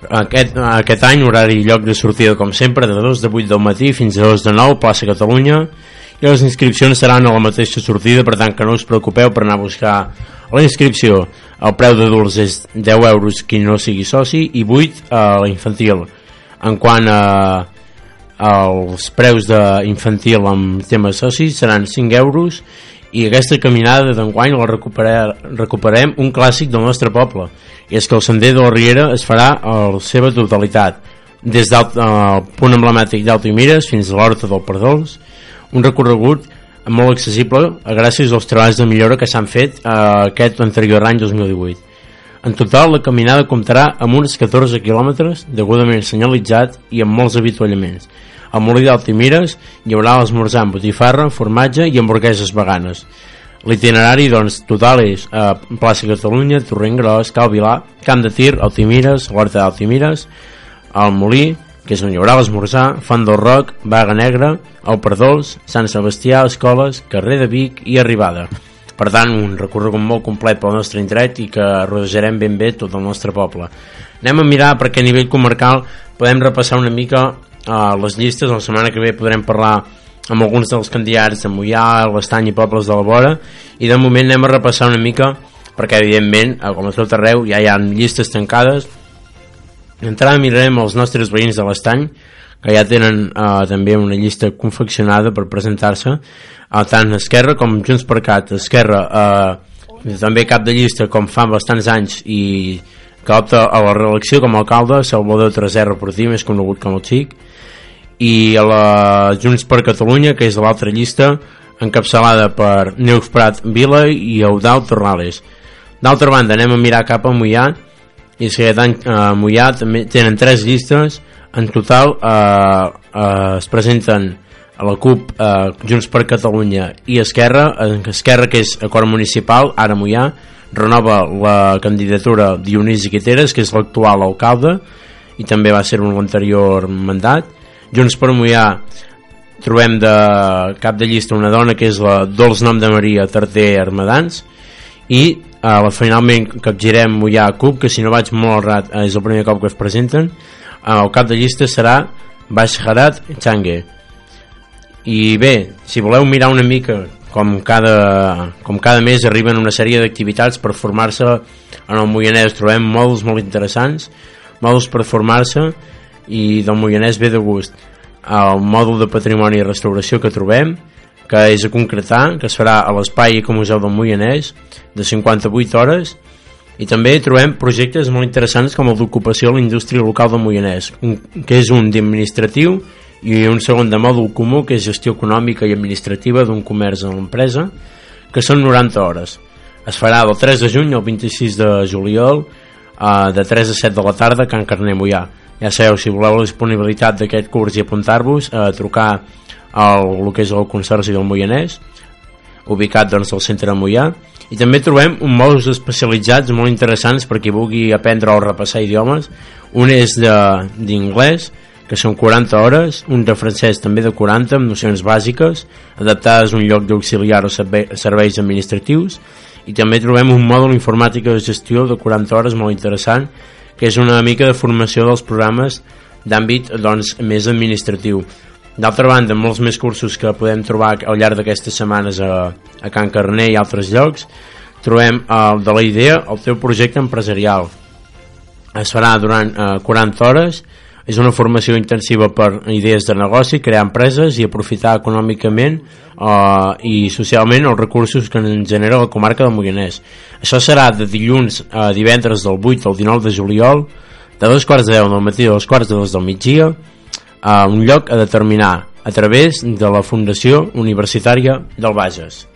[0.00, 3.60] Aquest, aquest any, horari i lloc de sortida, com sempre, de 2 de 8 del
[3.60, 5.64] matí fins a 2 de 9, plaça Catalunya,
[6.20, 9.42] i les inscripcions seran a la mateixa sortida, per tant que no us preocupeu per
[9.42, 9.96] anar a buscar
[10.52, 11.24] la inscripció.
[11.58, 16.06] El preu d'adults és 10 euros qui no sigui soci i 8 a la infantil.
[16.62, 17.20] En quant a
[18.40, 22.62] els preus d'infantil amb tema soci seran 5 euros
[23.12, 27.48] i aquesta caminada d'enguany la recuperar, recuperem un clàssic del nostre poble
[27.90, 31.02] i és que el sender de la Riera es farà a la seva totalitat
[31.42, 31.92] des del
[32.56, 35.18] punt emblemàtic d'Altimires fins a l'Horta del Perdols,
[35.72, 36.46] un recorregut
[36.88, 39.92] molt accessible gràcies als treballs de millora que s'han fet eh,
[40.30, 41.89] aquest anterior any 2018.
[42.42, 48.08] En total, la caminada comptarà amb uns 14 quilòmetres degudament senyalitzat i amb molts avituallaments.
[48.50, 53.04] Al Molí d'Altimires hi haurà l'esmorzar amb botifarra, formatge i hamburgueses veganes.
[53.68, 57.74] L'itinerari doncs, total és a plaça Catalunya, Torrent Gros, Cal Vilà,
[58.06, 60.24] Camp de Tir, Altimires, l'Horta d'Altimires,
[60.96, 61.44] el Molí,
[61.84, 64.54] que és on hi haurà l'esmorzar, Font del Roc, Vaga Negra,
[64.88, 68.48] el Perdols, Sant Sebastià, Escoles, carrer de Vic i Arribada.
[69.00, 72.92] Per tant, un recorregut molt complet pel nostre indret i que rodejarem ben bé tot
[72.92, 73.70] el nostre poble.
[74.20, 75.86] Anem a mirar perquè a nivell comarcal
[76.20, 79.78] podem repassar una mica uh, les llistes, la setmana que ve podrem parlar
[80.28, 83.30] amb alguns dels candidats de Mollà, l'Estany i pobles de la vora.
[83.80, 85.32] I de moment anem a repassar una mica
[85.78, 88.84] perquè evidentment, com a tot arreu ja hi ha llistes tancades.
[90.04, 92.04] D'entrada mirarem els nostres veïns de l'estany,
[92.62, 98.04] que ja tenen eh, també una llista confeccionada per presentar-se, eh, tant Esquerra com Junts
[98.08, 98.52] per Cat.
[98.58, 102.80] Esquerra, eh, també cap de llista com fa bastants anys i
[103.24, 107.04] que opta a la reelecció com a alcalde, Salvador Treserra Portí, més conegut com el
[107.04, 107.34] Xic,
[108.20, 108.84] i a la
[109.40, 111.34] Junts per Catalunya, que és l'altra llista,
[111.80, 115.40] encapçalada per Neus Prat Vila i Eudal Torrales.
[116.00, 117.68] D'altra banda, anem a mirar cap a Mollà,
[118.40, 121.20] i Seguetan eh, Mollà també tenen tres llistes
[121.54, 124.30] en total eh, eh, es presenten
[124.76, 129.74] a la CUP eh, Junts per Catalunya i Esquerra eh, Esquerra que és acord municipal
[129.76, 130.30] ara Mollà
[130.72, 134.78] renova la candidatura Dionís Guiteres que és l'actual alcalde
[135.40, 137.46] i també va ser un anterior mandat.
[137.96, 138.64] Junts per Mollà
[139.64, 140.14] trobem de
[140.80, 144.44] cap de llista una dona que és la Dols Nom de Maria Tarter Armadans
[145.10, 149.16] i uh, finalment capgirem Mollà a Cup que si no vaig molt errat uh, és
[149.16, 150.30] el primer cop que es presenten
[150.86, 152.02] el cap de llista serà
[152.48, 153.82] Baix Harat Changue
[155.04, 160.00] i bé, si voleu mirar una mica com cada, com cada mes arriben una sèrie
[160.02, 164.10] d'activitats per formar-se en el Moianès trobem mòduls molt interessants
[164.60, 165.70] mòduls per formar-se
[166.28, 167.74] i del Moianès ve de gust.
[168.20, 170.76] El mòdul de patrimoni i restauració que trobem
[171.30, 174.50] que és a concretar, que es farà a l'Espai Ecomuseu del Moianès
[174.98, 176.16] de 58 hores
[176.80, 180.90] i també trobem projectes molt interessants com el d'ocupació a la indústria local del Moianès
[181.46, 182.78] que és un d'administratiu
[183.22, 187.12] i un segon de mòdul comú que és gestió econòmica i administrativa d'un comerç a
[187.12, 187.66] l'empresa
[188.32, 189.36] que són 90 hores.
[189.84, 193.94] Es farà del 3 de juny al 26 de juliol eh, de 3 a 7
[193.98, 195.26] de la tarda a Can Carner Mollà
[195.60, 199.10] ja sabeu, si voleu la disponibilitat d'aquest curs i apuntar-vos, a trucar
[199.76, 201.76] al que és el Consorci del Moianès
[202.66, 204.10] ubicat doncs al centre de Mollà.
[204.50, 209.30] I també trobem un mòduls especialitzats molt interessants per qui vulgui aprendre o repassar idiomes.
[209.72, 211.50] Un és d'inglès
[211.90, 215.64] que són 40 hores, un de francès també de 40 amb nocions bàsiques
[215.98, 219.20] adaptades a un lloc d'auxiliar o serveis administratius.
[219.66, 223.26] I també trobem un mòdul informàtica de gestió de 40 hores molt interessant
[223.80, 225.80] que és una mica de formació dels programes
[226.28, 228.20] d'àmbit doncs, més administratiu
[228.80, 232.48] D'altra banda, molts més cursos que podem trobar al llarg d'aquestes setmanes a,
[232.80, 234.24] a Can Carner i altres llocs,
[234.80, 237.68] trobem el de la idea, el teu projecte empresarial.
[238.80, 240.62] Es farà durant eh, 40 hores,
[241.04, 247.10] és una formació intensiva per idees de negoci, crear empreses i aprofitar econòmicament eh, i
[247.12, 250.00] socialment els recursos que ens genera la comarca del Moianès.
[250.40, 253.84] Això serà de dilluns a divendres del 8 al 19 de juliol,
[254.40, 256.70] de dos quarts de 10 del matí a dos quarts de dos del migdia,
[257.40, 262.49] a un lloc a determinar a través de la Fundació Universitària del Bages.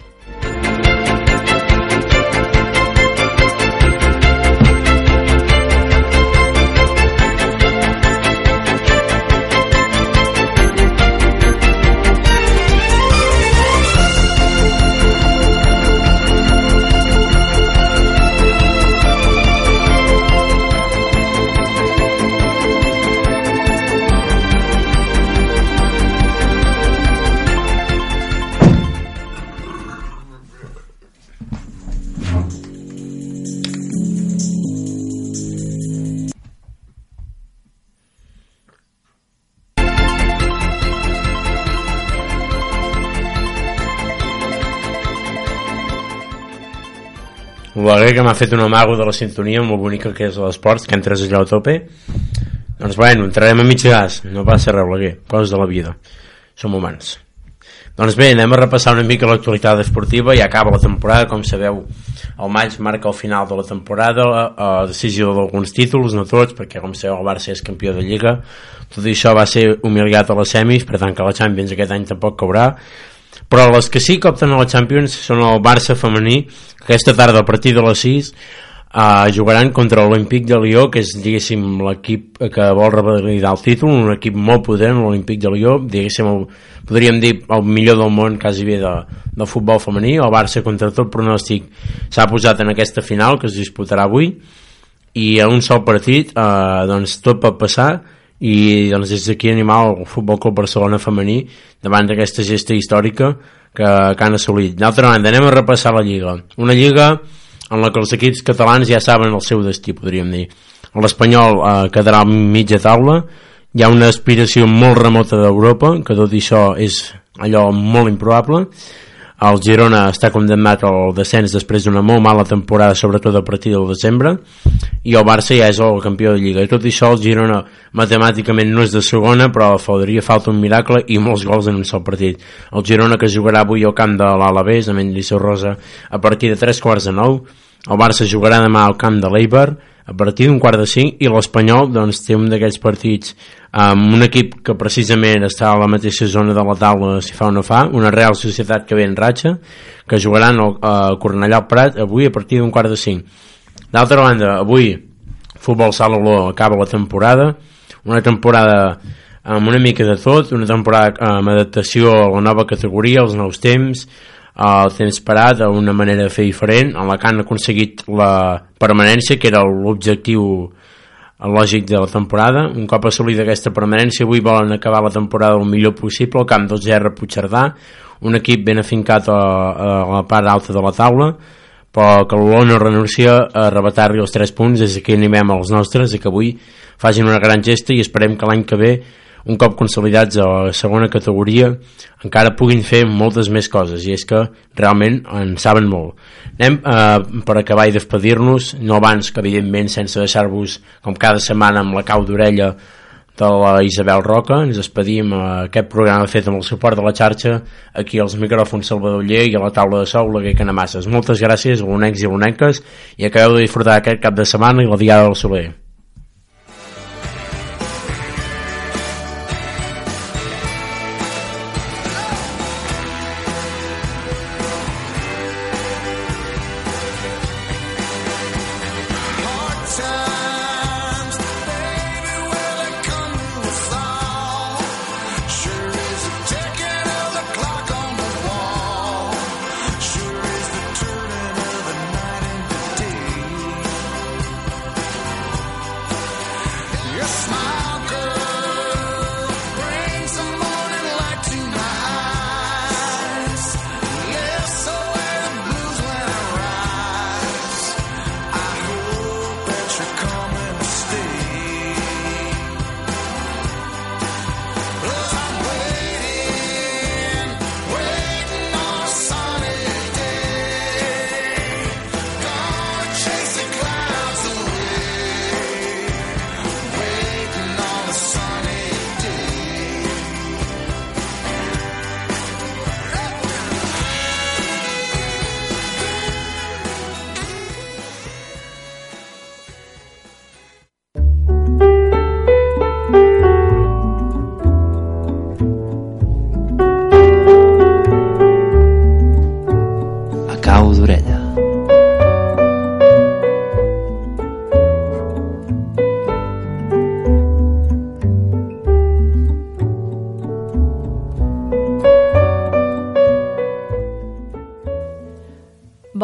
[47.84, 50.96] L'Alegre que m'ha fet un amago de la sintonia molt bonica que és l'esports, que
[50.96, 51.74] entres allò a tope.
[52.78, 55.92] Doncs bueno, entrarem a mig gas, no passa res, Oleguer, coses de la vida.
[56.56, 57.18] Som humans.
[57.94, 61.84] Doncs bé, anem a repassar una mica l'actualitat esportiva, ja acaba la temporada, com sabeu,
[62.34, 64.24] el maig marca el final de la temporada,
[64.56, 68.38] a decisió d'alguns títols, no tots, perquè com sabeu el Barça és campió de Lliga,
[68.90, 72.08] tot això va ser humiliat a les semis, per tant que la Champions aquest any
[72.08, 72.72] tampoc caurà,
[73.54, 76.40] però les que sí que opten a la Champions són el Barça femení,
[76.80, 78.34] que aquesta tarda a partir de les 6
[78.94, 83.90] Uh, jugaran contra l'Olímpic de Lió que és diguéssim l'equip que vol revalidar el títol,
[83.90, 86.44] un equip molt potent l'Olímpic de Lió, diguéssim el,
[86.86, 88.92] podríem dir el millor del món quasi bé de,
[89.34, 91.66] del futbol femení, el Barça contra tot pronòstic
[92.06, 94.30] s'ha posat en aquesta final que es disputarà avui
[95.18, 97.96] i en un sol partit uh, doncs tot pot passar
[98.40, 101.44] i doncs des d'aquí animar el Futbol Club Barcelona femení
[101.82, 103.34] davant d'aquesta gesta històrica
[103.74, 104.76] que, que han assolit.
[104.78, 106.36] D'altra banda, anem a repassar la Lliga.
[106.58, 107.12] Una Lliga
[107.70, 110.44] en la que els equips catalans ja saben el seu destí, podríem dir.
[110.94, 113.22] L'Espanyol eh, quedarà a mitja taula,
[113.74, 117.00] hi ha una aspiració molt remota d'Europa, que tot això és
[117.42, 118.68] allò molt improbable.
[119.42, 123.88] El Girona està condemnat al descens després d'una molt mala temporada, sobretot a partir del
[123.90, 124.36] desembre,
[125.02, 126.62] i el Barça ja és el campió de Lliga.
[126.62, 127.58] I tot això el Girona
[127.98, 131.88] matemàticament no és de segona, però faria falta un miracle i molts gols en un
[131.88, 132.38] sol partit.
[132.70, 135.74] El Girona que jugarà avui al camp de l'Alavés, a Mendissó Rosa,
[136.08, 137.42] a partir de 3 quarts de 9.
[137.90, 139.74] El Barça jugarà demà al camp de l'Eibar,
[140.06, 143.32] a partir d'un quart de cinc i l'Espanyol doncs, té un d'aquells partits
[143.72, 147.48] amb un equip que precisament està a la mateixa zona de la taula si fa
[147.48, 149.56] o no fa, una Real Societat que ve en ratxa,
[150.06, 153.24] que jugaran a Cornellà al Prat avui a partir d'un quart de cinc.
[153.90, 154.92] D'altra banda, avui
[155.58, 157.54] Futbol Sala Olor acaba la temporada,
[158.04, 159.00] una temporada
[159.44, 163.60] amb una mica de tot, una temporada amb adaptació a la nova categoria, als nous
[163.60, 164.06] temps,
[164.54, 166.94] el temps parat a una manera de fer diferent.
[166.94, 170.44] En la que han aconseguit la permanència que era l'objectiu
[171.44, 172.68] lògic de la temporada.
[172.70, 176.40] Un cop assolida aquesta permanència avui volen acabar la temporada el millor possible.
[176.40, 177.66] Al camp del GR Puigcerdà
[178.24, 181.34] un equip ben afincat a, a la part alta de la taula
[181.94, 184.80] però que l'Olor no renuncia a arrebatar-li els 3 punts.
[184.82, 186.56] Des que animem els nostres i que avui
[186.98, 188.92] facin una gran gesta i esperem que l'any que ve
[189.44, 191.70] un cop consolidats a la segona categoria
[192.24, 194.40] encara puguin fer moltes més coses i és que
[194.78, 196.16] realment en saben molt.
[196.56, 201.84] Anem eh, per acabar i despedir-nos no abans que evidentment sense deixar-vos com cada setmana
[201.84, 202.74] amb la cau d'orella
[203.36, 207.12] de la Isabel Roca ens despedim a aquest programa fet amb el suport de la
[207.18, 207.56] xarxa
[207.92, 211.82] aquí als micròfons Salvador Ller i a la taula de sou la Gueca moltes gràcies,
[211.82, 212.82] bonecs i boneques
[213.18, 215.83] i acabeu de disfrutar aquest cap de setmana i la Diada del Soler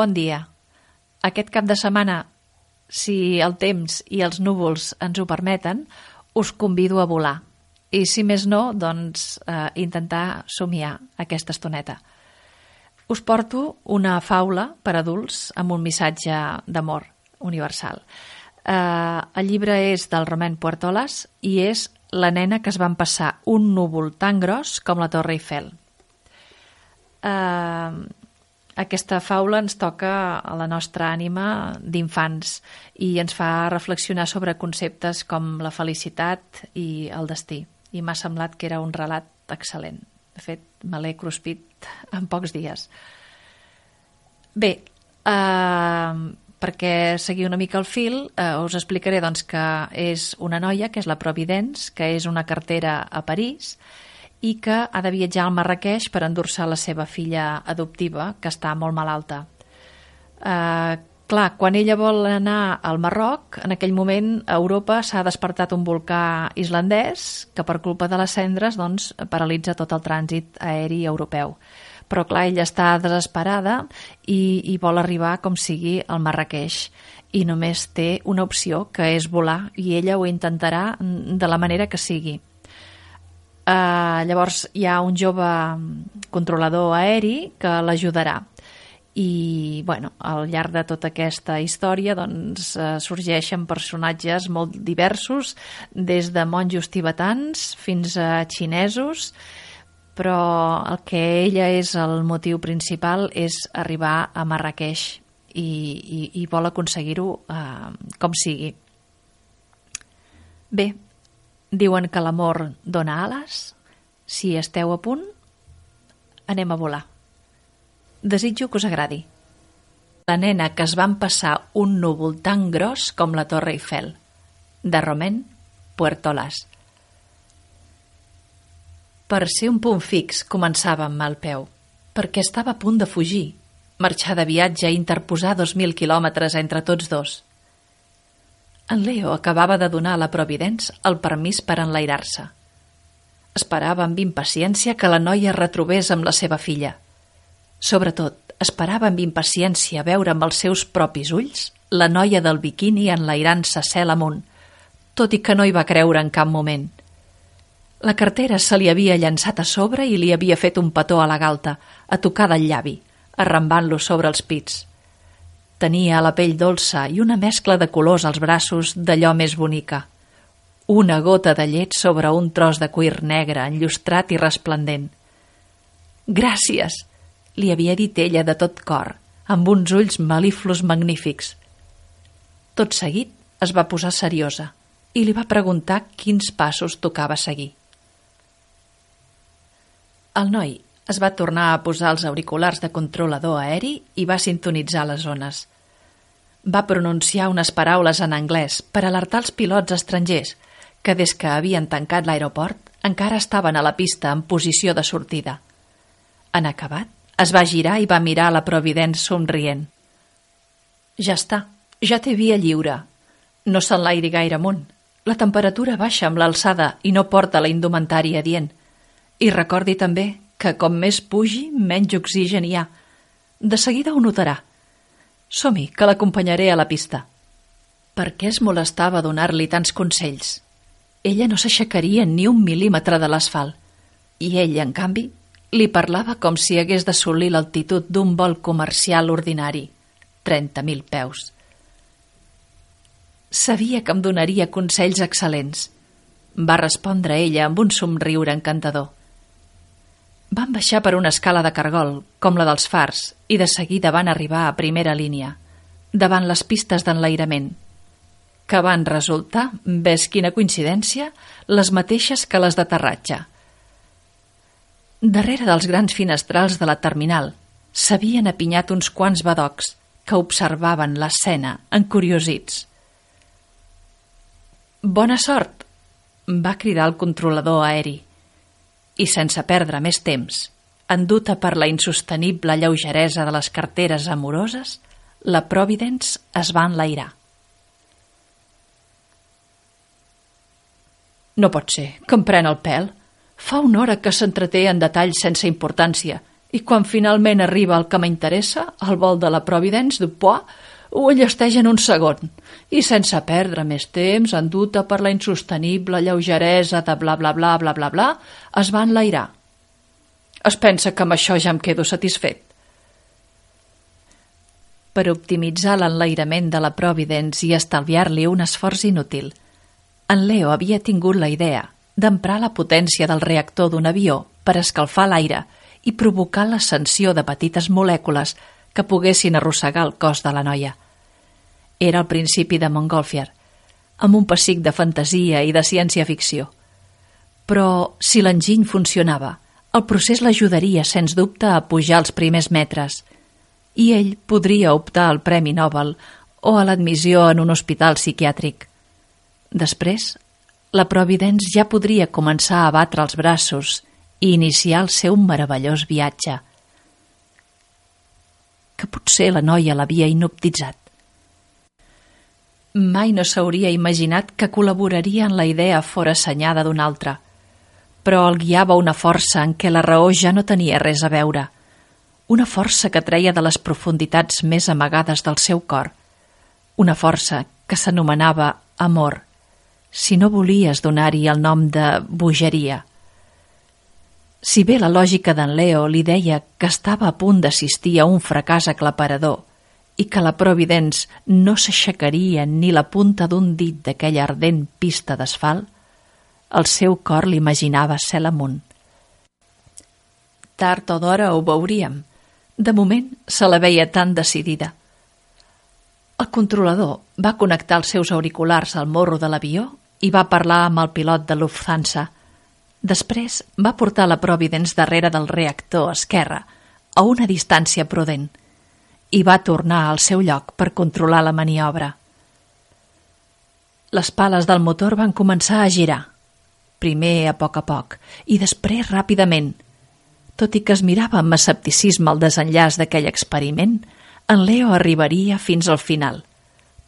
[0.01, 0.47] Bon dia.
[1.29, 2.15] Aquest cap de setmana,
[2.89, 5.83] si el temps i els núvols ens ho permeten,
[6.33, 7.35] us convido a volar.
[7.93, 11.99] I si més no, doncs eh, intentar somiar aquesta estoneta.
[13.13, 17.05] Us porto una faula per adults amb un missatge d'amor
[17.51, 18.01] universal.
[18.65, 23.35] Eh, el llibre és del Romain Puertolas i és la nena que es van passar
[23.45, 25.69] un núvol tan gros com la Torre Eiffel.
[27.21, 28.20] Eh,
[28.79, 32.61] aquesta faula ens toca a la nostra ànima d'infants
[33.03, 37.65] i ens fa reflexionar sobre conceptes com la felicitat i el destí.
[37.93, 39.99] I m'ha semblat que era un relat excel·lent.
[40.35, 42.87] De fet, me l'he cruspit en pocs dies.
[44.55, 44.71] Bé,
[45.27, 46.15] eh,
[46.61, 51.01] perquè seguir una mica el fil, eh, us explicaré doncs, que és una noia, que
[51.01, 53.79] és la Providence, que és una cartera a París,
[54.41, 58.73] i que ha de viatjar al Marrakeix per endur-se la seva filla adoptiva, que està
[58.75, 59.45] molt malalta.
[60.41, 60.97] Eh,
[61.31, 65.85] clar, quan ella vol anar al Marroc, en aquell moment a Europa s'ha despertat un
[65.85, 71.57] volcà islandès que per culpa de les cendres doncs, paralitza tot el trànsit aeri europeu.
[72.11, 73.85] Però clar, ella està desesperada
[74.27, 76.89] i, i vol arribar com sigui al Marrakeix
[77.33, 81.87] i només té una opció, que és volar, i ella ho intentarà de la manera
[81.87, 82.41] que sigui.
[83.71, 85.49] Uh, llavors hi ha un jove
[86.35, 88.41] controlador aeri que l'ajudarà.
[89.21, 95.57] I bueno, al llarg de tota aquesta història doncs, eh, sorgeixen personatges molt diversos
[95.91, 99.33] des de monjos tibetans fins a xinesos
[100.15, 105.05] però el que ella és el motiu principal és arribar a Marrakeix
[105.55, 108.75] i, i, i vol aconseguir-ho eh, com sigui.
[110.71, 110.93] Bé,
[111.71, 113.75] diuen que l'amor dona ales
[114.27, 115.25] si esteu a punt
[116.51, 117.05] anem a volar
[118.23, 119.25] desitjo que us agradi.
[120.27, 124.15] La nena que es van passar un núvol tan gros com la Torre Eiffel.
[124.83, 125.45] De Romain,
[125.97, 126.67] Puerto Las.
[129.27, 131.67] Per ser un punt fix començava amb mal peu,
[132.15, 133.55] perquè estava a punt de fugir,
[133.99, 137.37] marxar de viatge i interposar dos mil quilòmetres entre tots dos.
[138.91, 142.49] En Leo acabava de donar a la Providence el permís per enlairar-se.
[143.55, 146.97] Esperava amb impaciència que la noia retrobés amb la seva filla–
[147.81, 153.83] Sobretot, esperava amb impaciència veure amb els seus propis ulls la noia del biquini enlairant-se
[153.89, 154.43] cel amunt,
[155.17, 156.85] tot i que no hi va creure en cap moment.
[158.05, 161.27] La cartera se li havia llançat a sobre i li havia fet un petó a
[161.27, 162.95] la galta, a tocar del llavi,
[163.37, 164.85] arrambant-lo sobre els pits.
[165.81, 170.03] Tenia la pell dolça i una mescla de colors als braços d'allò més bonica.
[170.93, 175.09] Una gota de llet sobre un tros de cuir negre, enllustrat i resplendent.
[176.27, 177.07] Gràcies!
[177.61, 179.15] li havia dit ella de tot cor,
[179.51, 181.55] amb uns ulls malíflos magnífics.
[182.79, 184.71] Tot seguit es va posar seriosa
[185.15, 187.73] i li va preguntar quins passos tocava seguir.
[190.41, 190.77] El noi
[191.11, 195.67] es va tornar a posar els auriculars de controlador aeri i va sintonitzar les zones.
[196.65, 200.57] Va pronunciar unes paraules en anglès per alertar els pilots estrangers
[201.03, 205.61] que des que havien tancat l'aeroport encara estaven a la pista en posició de sortida.
[206.53, 207.09] En acabat,
[207.41, 209.87] es va girar i va mirar la Providence somrient.
[211.17, 211.65] Ja està,
[212.05, 212.99] ja té via lliure.
[213.67, 214.85] No s'enlairi gaire amunt.
[215.25, 218.71] La temperatura baixa amb l'alçada i no porta la indumentària dient.
[219.41, 220.27] I recordi també
[220.61, 222.87] que com més pugi, menys oxigen hi ha.
[223.61, 224.59] De seguida ho notarà.
[225.51, 227.25] Som-hi, que l'acompanyaré a la pista.
[228.15, 230.61] Per què es molestava donar-li tants consells?
[231.27, 233.75] Ella no s'aixecaria ni un mil·límetre de l'asfalt.
[234.41, 235.27] I ell, en canvi,
[235.75, 239.89] li parlava com si hagués d'assolir l'altitud d'un vol comercial ordinari,
[240.47, 241.51] 30.000 peus.
[243.51, 245.89] Sabia que em donaria consells excel·lents.
[246.57, 249.11] Va respondre ella amb un somriure encantador.
[250.51, 254.29] Van baixar per una escala de cargol, com la dels fars, i de seguida van
[254.29, 255.55] arribar a primera línia,
[256.13, 257.71] davant les pistes d'enlairament,
[258.67, 261.31] que van resultar, ves quina coincidència,
[261.67, 263.45] les mateixes que les d'aterratge–
[265.21, 267.51] Darrere dels grans finestrals de la terminal
[267.93, 269.91] s'havien apinyat uns quants badocs
[270.25, 272.87] que observaven l'escena encuriosits.
[275.03, 275.85] Bona sort!
[276.49, 278.17] va cridar el controlador aeri
[279.21, 280.63] i sense perdre més temps,
[281.11, 284.99] enduta per la insostenible lleugeresa de les carteres amoroses,
[285.45, 287.31] la Providence es va enlairar.
[291.61, 293.11] No pot ser, que em pren el pèl,
[293.61, 296.41] Fa una hora que s'entreté en detalls sense importància
[296.73, 300.65] i quan finalment arriba el que m'interessa, el vol de la Providence du Poix,
[301.11, 302.51] ho allesteix en un segon
[302.91, 307.95] i sense perdre més temps, enduta per la insostenible lleugeresa de bla bla bla bla
[307.95, 308.29] bla bla,
[308.81, 309.49] es va enlairar.
[310.65, 312.63] Es pensa que amb això ja em quedo satisfet.
[315.11, 319.51] Per optimitzar l'enlairament de la Providence i estalviar-li un esforç inútil,
[320.31, 321.89] en Leo havia tingut la idea
[322.21, 325.65] d'emprar la potència del reactor d'un avió per escalfar l'aire
[326.07, 328.55] i provocar l'ascensió de petites molècules
[328.93, 330.97] que poguessin arrossegar el cos de la noia.
[332.01, 333.49] Era el principi de Montgolfier,
[334.19, 336.71] amb un pessic de fantasia i de ciència-ficció.
[337.67, 339.59] Però, si l'enginy funcionava,
[339.93, 343.25] El procés l'ajudaria, sens dubte, a pujar els primers metres
[343.99, 346.15] i ell podria optar al Premi Nobel
[346.63, 348.87] o a l'admissió en un hospital psiquiàtric.
[349.83, 350.37] Després,
[350.95, 353.97] la Providence ja podria començar a batre els braços
[354.39, 356.61] i iniciar el seu meravellós viatge.
[359.01, 360.97] Que potser la noia l'havia inoptitzat.
[363.01, 367.39] Mai no s'hauria imaginat que col·laboraria en la idea fora assenyada d'un altre,
[368.27, 371.69] però el guiava una força en què la raó ja no tenia res a veure,
[372.51, 376.11] una força que treia de les profunditats més amagades del seu cor,
[376.99, 379.41] una força que s'anomenava amor,
[380.11, 383.05] si no volies donar-hi el nom de bogeria.
[384.61, 388.41] Si bé la lògica d'en Leo li deia que estava a punt d'assistir a un
[388.45, 389.63] fracàs aclaparador
[390.21, 395.87] i que la Providence no s'aixecaria ni la punta d'un dit d'aquella ardent pista d'asfalt,
[396.77, 398.79] el seu cor l'imaginava cel amunt.
[400.77, 402.21] Tard o d'hora ho veuríem.
[402.77, 404.93] De moment se la veia tan decidida.
[406.41, 409.89] El controlador va connectar els seus auriculars al morro de l'avió
[410.21, 412.31] i va parlar amb el pilot de Lufthansa.
[413.03, 416.61] Després va portar la Providence darrere del reactor esquerre,
[417.17, 418.49] a una distància prudent,
[419.31, 422.11] i va tornar al seu lloc per controlar la maniobra.
[424.13, 426.21] Les pales del motor van començar a girar,
[426.99, 429.73] primer a poc a poc i després ràpidament.
[430.61, 434.01] Tot i que es mirava amb escepticisme el desenllaç d'aquell experiment,
[434.51, 436.43] en Leo arribaria fins al final.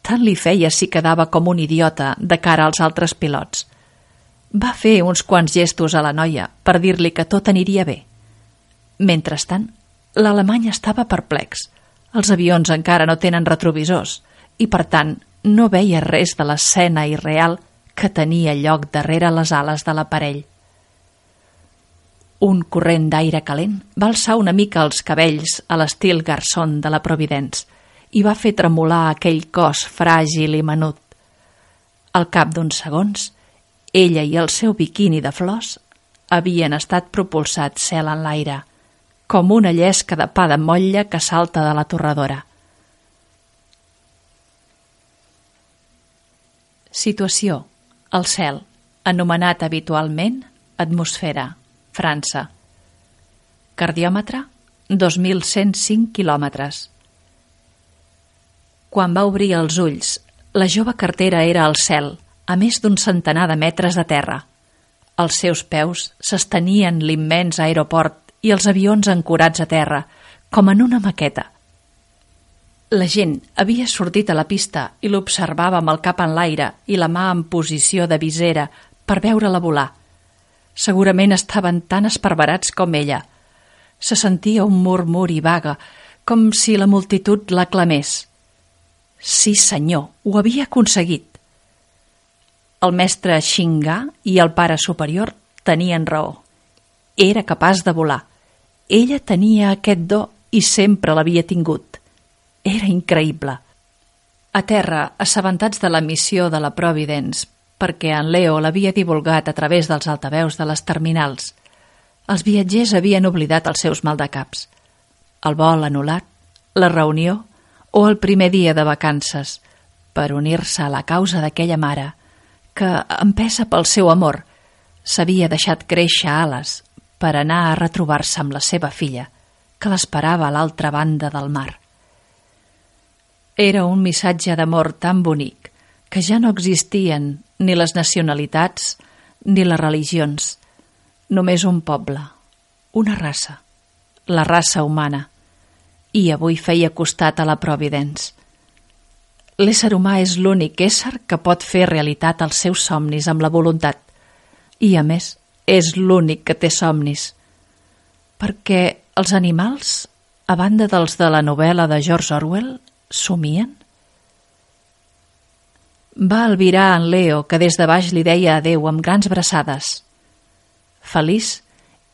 [0.01, 3.67] Tant li feia si quedava com un idiota de cara als altres pilots.
[4.53, 8.03] Va fer uns quants gestos a la noia per dir-li que tot aniria bé.
[8.99, 9.65] Mentrestant,
[10.15, 11.67] l'alemany estava perplex.
[12.13, 14.19] Els avions encara no tenen retrovisors
[14.61, 17.57] i, per tant, no veia res de l'escena irreal
[17.95, 20.43] que tenia lloc darrere les ales de l'aparell.
[22.45, 27.01] Un corrent d'aire calent va alçar una mica els cabells a l'estil garçon de la
[27.01, 27.65] Providence
[28.11, 30.99] i va fer tremolar aquell cos fràgil i menut.
[32.13, 33.31] Al cap d'uns segons,
[33.93, 35.77] ella i el seu biquini de flors
[36.33, 38.63] havien estat propulsats cel en l'aire,
[39.27, 42.39] com una llesca de pa de motlla que salta de la torradora.
[46.93, 47.63] Situació.
[48.13, 48.59] El cel,
[49.09, 50.43] anomenat habitualment
[50.77, 51.47] atmosfera,
[51.97, 52.43] França.
[53.73, 54.43] Cardiòmetre,
[54.89, 56.83] 2.105 quilòmetres.
[58.93, 60.19] Quan va obrir els ulls,
[60.53, 62.13] la jove cartera era al cel,
[62.45, 64.43] a més d'un centenar de metres de terra.
[65.17, 70.03] Els seus peus s'estenien l'immens aeroport i els avions ancorats a terra,
[70.49, 71.49] com en una maqueta.
[72.93, 76.99] La gent havia sortit a la pista i l'observava amb el cap en l'aire i
[76.99, 78.67] la mà en posició de visera
[79.05, 79.87] per veure-la volar.
[80.75, 83.23] Segurament estaven tan esparverats com ella.
[83.97, 85.77] Se sentia un murmuri vaga,
[86.25, 88.27] com si la multitud l'aclamés.
[89.19, 91.32] Sí, senyor, ho havia aconseguit.
[92.83, 95.31] El mestre Xingà i el pare superior
[95.63, 96.41] tenien raó.
[97.15, 98.23] Era capaç de volar.
[98.89, 101.99] Ella tenia aquest do i sempre l'havia tingut.
[102.63, 103.55] Era increïble.
[104.53, 107.47] A terra, assabentats de la missió de la Providence,
[107.79, 111.53] perquè en Leo l'havia divulgat a través dels altaveus de les terminals,
[112.27, 114.67] els viatgers havien oblidat els seus maldecaps.
[115.43, 116.23] El vol anul·lat,
[116.75, 117.39] la reunió
[117.91, 119.59] o el primer dia de vacances
[120.13, 122.11] per unir-se a la causa d'aquella mare
[122.73, 122.89] que,
[123.21, 124.43] empesa pel seu amor,
[125.03, 126.81] s'havia deixat créixer ales
[127.19, 129.29] per anar a retrobar-se amb la seva filla,
[129.79, 131.79] que l'esperava a l'altra banda del mar.
[133.55, 135.69] Era un missatge d'amor tan bonic
[136.09, 138.97] que ja no existien ni les nacionalitats
[139.45, 140.57] ni les religions,
[141.29, 142.21] només un poble,
[142.93, 143.59] una raça,
[144.27, 145.27] la raça humana,
[146.13, 148.33] i avui feia costat a la Providence.
[149.61, 153.99] L'ésser humà és l'únic ésser que pot fer realitat els seus somnis amb la voluntat
[154.79, 155.35] i, a més,
[155.69, 157.31] és l'únic que té somnis.
[158.41, 158.81] Perquè
[159.21, 160.07] els animals,
[160.49, 162.73] a banda dels de la novel·la de George Orwell,
[163.13, 163.69] somien?
[166.17, 170.01] Va albirar en Leo, que des de baix li deia adeu amb grans braçades.
[171.01, 171.61] Feliç,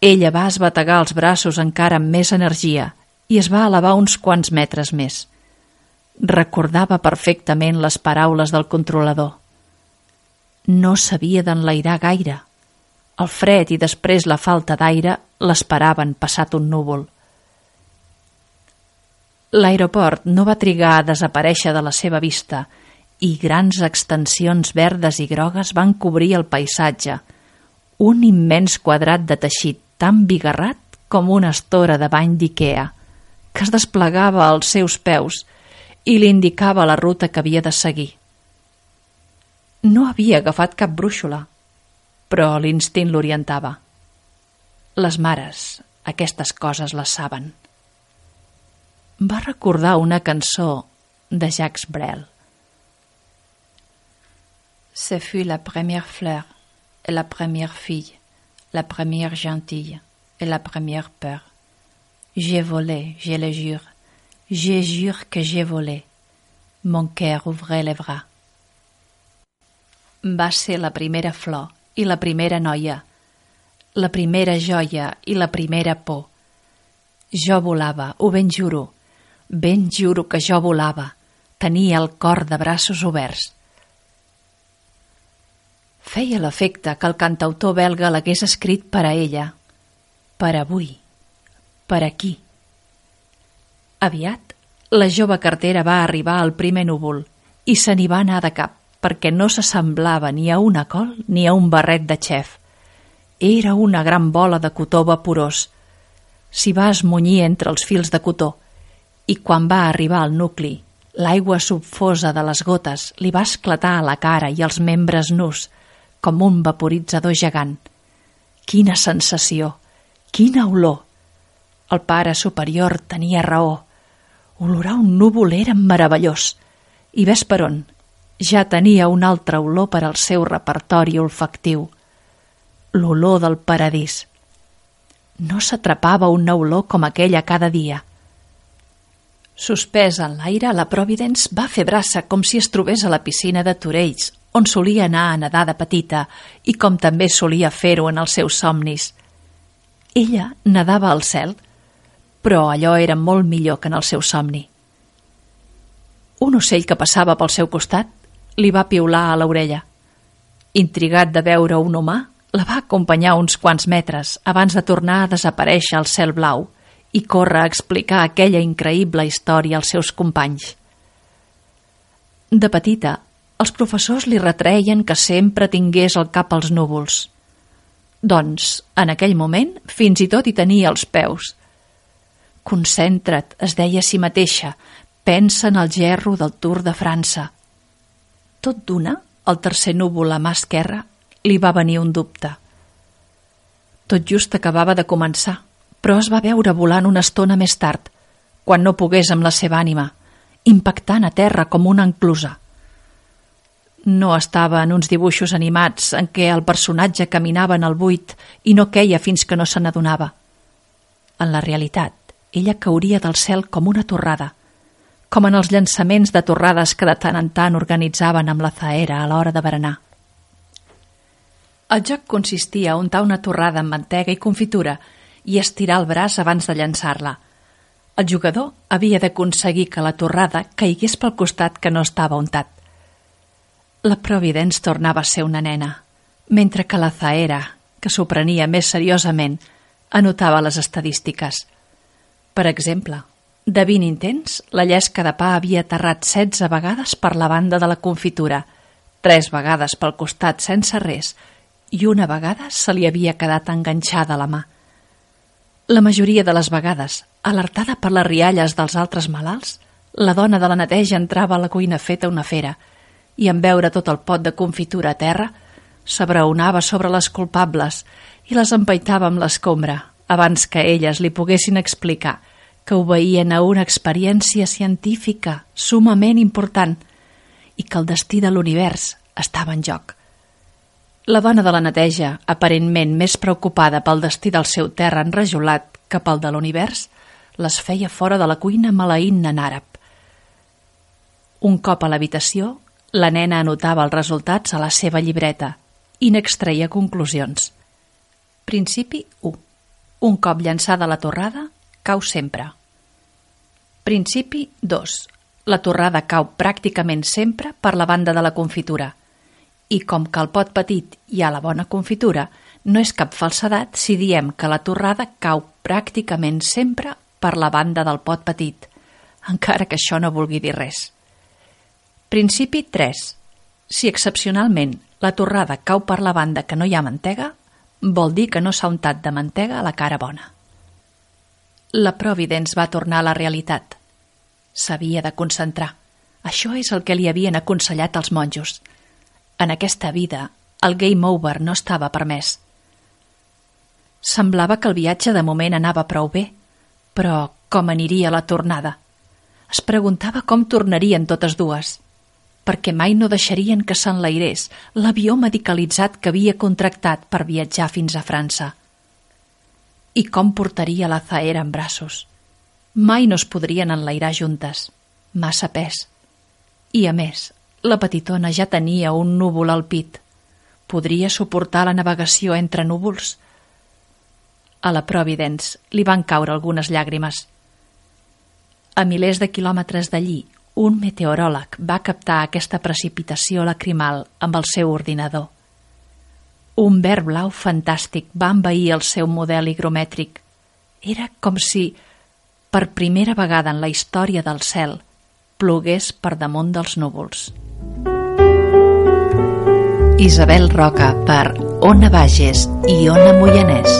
[0.01, 2.93] ella va esbategar els braços encara amb més energia
[3.29, 5.25] i es va elevar uns quants metres més.
[6.19, 9.37] Recordava perfectament les paraules del controlador.
[10.67, 12.41] No s'havia d'enlairar gaire.
[13.19, 17.05] El fred i després la falta d'aire l'esperaven passat un núvol.
[19.55, 22.65] L'aeroport no va trigar a desaparèixer de la seva vista
[23.19, 27.17] i grans extensions verdes i grogues van cobrir el paisatge,
[27.99, 32.85] un immens quadrat de teixit tan bigarrat com una estora de bany d'Ikea,
[33.51, 35.45] que es desplegava als seus peus
[36.09, 38.09] i li indicava la ruta que havia de seguir.
[39.83, 41.43] No havia agafat cap brúixola,
[42.29, 43.75] però l'instint l'orientava.
[44.97, 45.67] Les mares,
[46.11, 47.51] aquestes coses les saben.
[49.19, 50.85] Va recordar una cançó
[51.29, 52.25] de Jacques Brel.
[54.93, 56.43] Ce fut la première fleur
[57.05, 58.17] et la première fille,
[58.73, 60.01] la première gentille
[60.39, 61.41] et la première peur.
[62.35, 63.85] J'ai volé, je le jure,
[64.49, 66.03] je jure que j'ai volé.
[66.83, 68.25] Mon cœur ouvrait les bras.
[70.23, 73.03] Va ser la primera flor i la primera noia,
[73.95, 76.25] la primera joia i la primera por.
[77.31, 78.93] Jo volava, ho ben juro,
[79.47, 81.13] ben juro que jo volava,
[81.57, 83.53] tenia el cor de braços oberts.
[86.01, 89.51] Feia l'efecte que el cantautor belga l'hagués escrit per a ella,
[90.37, 90.95] per avui,
[91.85, 92.39] per aquí.
[93.99, 94.53] Aviat,
[94.95, 97.17] la jove cartera va arribar al primer núvol
[97.67, 101.43] i se n'hi va anar de cap perquè no s'assemblava ni a una col ni
[101.47, 102.53] a un barret de xef.
[103.39, 105.65] Era una gran bola de cotó vaporós.
[106.49, 108.53] S'hi va esmunyir entre els fils de cotó
[109.27, 110.71] i quan va arribar al nucli,
[111.19, 115.67] l'aigua subfosa de les gotes li va esclatar a la cara i als membres nus,
[116.21, 117.75] com un vaporitzador gegant.
[118.65, 119.75] Quina sensació!
[120.31, 121.03] Quina olor!
[121.91, 123.88] El pare superior tenia raó.
[124.59, 126.57] Olorar un núvol era meravellós.
[127.13, 127.79] I ves per on,
[128.39, 131.87] ja tenia una altra olor per al seu repertori olfactiu.
[132.93, 134.25] L'olor del paradís.
[135.39, 138.03] No s'atrapava una olor com aquella cada dia.
[139.55, 143.63] Suspesa en l'aire, la Providence va fer braça com si es trobés a la piscina
[143.63, 146.25] de Torells, on solia anar a nedar de petita
[146.63, 149.13] i com també solia fer-ho en els seus somnis.
[150.15, 151.55] Ella nedava al cel,
[152.41, 154.63] però allò era molt millor que en el seu somni.
[156.39, 158.07] Un ocell que passava pel seu costat
[158.57, 159.83] li va piular a l'orella.
[160.79, 162.17] Intrigat de veure un humà,
[162.53, 166.67] la va acompanyar uns quants metres abans de tornar a desaparèixer al cel blau
[167.13, 170.75] i córrer a explicar aquella increïble història als seus companys.
[172.49, 173.19] De petita,
[173.61, 177.27] els professors li retreien que sempre tingués el cap als núvols.
[178.21, 181.53] Doncs, en aquell moment, fins i tot hi tenia els peus.
[182.63, 184.75] Concentra't, es deia a si mateixa,
[185.23, 187.49] pensa en el gerro del Tour de França.
[188.61, 189.15] Tot d'una,
[189.47, 191.03] el tercer núvol a mà esquerra,
[191.43, 192.51] li va venir un dubte.
[194.09, 195.59] Tot just acabava de començar,
[196.01, 198.09] però es va veure volant una estona més tard,
[198.65, 200.09] quan no pogués amb la seva ànima,
[200.65, 202.57] impactant a terra com una enclusa.
[204.05, 208.73] No estava en uns dibuixos animats en què el personatge caminava en el buit i
[208.73, 210.33] no queia fins que no se n'adonava.
[211.39, 212.13] En la realitat,
[212.51, 214.53] ella cauria del cel com una torrada,
[215.29, 219.21] com en els llançaments de torrades que de tant en tant organitzaven amb la zaera
[219.21, 219.95] a l'hora de berenar.
[221.89, 224.97] El joc consistia a untar una torrada amb mantega i confitura
[225.45, 227.37] i estirar el braç abans de llançar-la.
[228.19, 232.67] El jugador havia d'aconseguir que la torrada caigués pel costat que no estava untat.
[234.03, 236.03] La Providence tornava a ser una nena,
[236.49, 237.59] mentre que la Zaera,
[237.99, 239.57] que s'ho prenia més seriosament,
[240.09, 241.65] anotava les estadístiques.
[242.53, 243.21] Per exemple,
[243.69, 247.85] de 20 intents, la llesca de pa havia aterrat 16 vegades per la banda de
[247.85, 248.63] la confitura,
[249.21, 251.35] 3 vegades pel costat sense res
[251.91, 254.63] i una vegada se li havia quedat enganxada la mà.
[255.89, 259.77] La majoria de les vegades, alertada per les rialles dels altres malalts,
[260.13, 262.75] la dona de la neteja entrava a la cuina feta una fera
[263.37, 265.51] i en veure tot el pot de confitura a terra,
[266.05, 268.05] s'abraonava sobre les culpables
[268.49, 272.39] i les empaitava amb l'escombra abans que elles li poguessin explicar
[272.85, 276.95] que obeïen a una experiència científica sumament important
[277.77, 280.15] i que el destí de l'univers estava en joc.
[281.29, 286.21] La dona de la neteja, aparentment més preocupada pel destí del seu terra enrajolat que
[286.25, 287.05] pel de l'univers,
[287.61, 289.85] les feia fora de la cuina maleint en àrab.
[291.69, 292.77] Un cop a l'habitació,
[293.13, 295.75] la nena anotava els resultats a la seva llibreta
[296.19, 297.71] i n'extreia conclusions.
[298.65, 299.68] Principi 1.
[300.19, 301.69] Un cop llançada la torrada,
[302.03, 302.65] cau sempre.
[304.03, 305.13] Principi 2.
[305.71, 309.13] La torrada cau pràcticament sempre per la banda de la confitura.
[309.87, 312.49] I com que al pot petit hi ha la bona confitura,
[312.83, 318.03] no és cap falsedat si diem que la torrada cau pràcticament sempre per la banda
[318.03, 318.89] del pot petit,
[319.47, 321.13] encara que això no vulgui dir res.
[322.27, 323.23] Principi 3.
[323.87, 327.53] Si excepcionalment la torrada cau per la banda que no hi ha mantega,
[328.01, 330.51] vol dir que no s'ha untat de mantega a la cara bona.
[331.91, 333.95] La Providence va tornar a la realitat.
[334.73, 335.95] S'havia de concentrar.
[336.43, 338.81] Això és el que li havien aconsellat els monjos.
[339.59, 342.59] En aquesta vida, el game over no estava permès.
[344.21, 346.45] Semblava que el viatge de moment anava prou bé,
[347.13, 348.97] però com aniria la tornada?
[349.69, 351.99] Es preguntava com tornarien totes dues,
[352.69, 358.21] perquè mai no deixarien que s'enlairés l'avió medicalitzat que havia contractat per viatjar fins a
[358.21, 358.75] França.
[360.13, 362.27] I com portaria la Zaera en braços?
[362.93, 364.91] Mai no es podrien enlairar juntes.
[365.33, 366.03] Massa pes.
[366.93, 367.47] I, a més,
[367.81, 370.21] la petitona ja tenia un núvol al pit.
[370.85, 373.37] Podria suportar la navegació entre núvols?
[374.81, 377.47] A la Providence li van caure algunes llàgrimes.
[378.93, 380.43] A milers de quilòmetres d'allí,
[380.79, 385.49] un meteoròleg va captar aquesta precipitació lacrimal amb el seu ordinador.
[386.79, 390.39] Un verd blau fantàstic va envair el seu model higromètric.
[391.03, 391.89] Era com si,
[392.71, 394.95] per primera vegada en la història del cel,
[395.59, 397.49] plogués per damunt dels núvols.
[400.19, 401.57] Isabel Roca per
[401.89, 403.99] Ona Bages i Ona Moianès.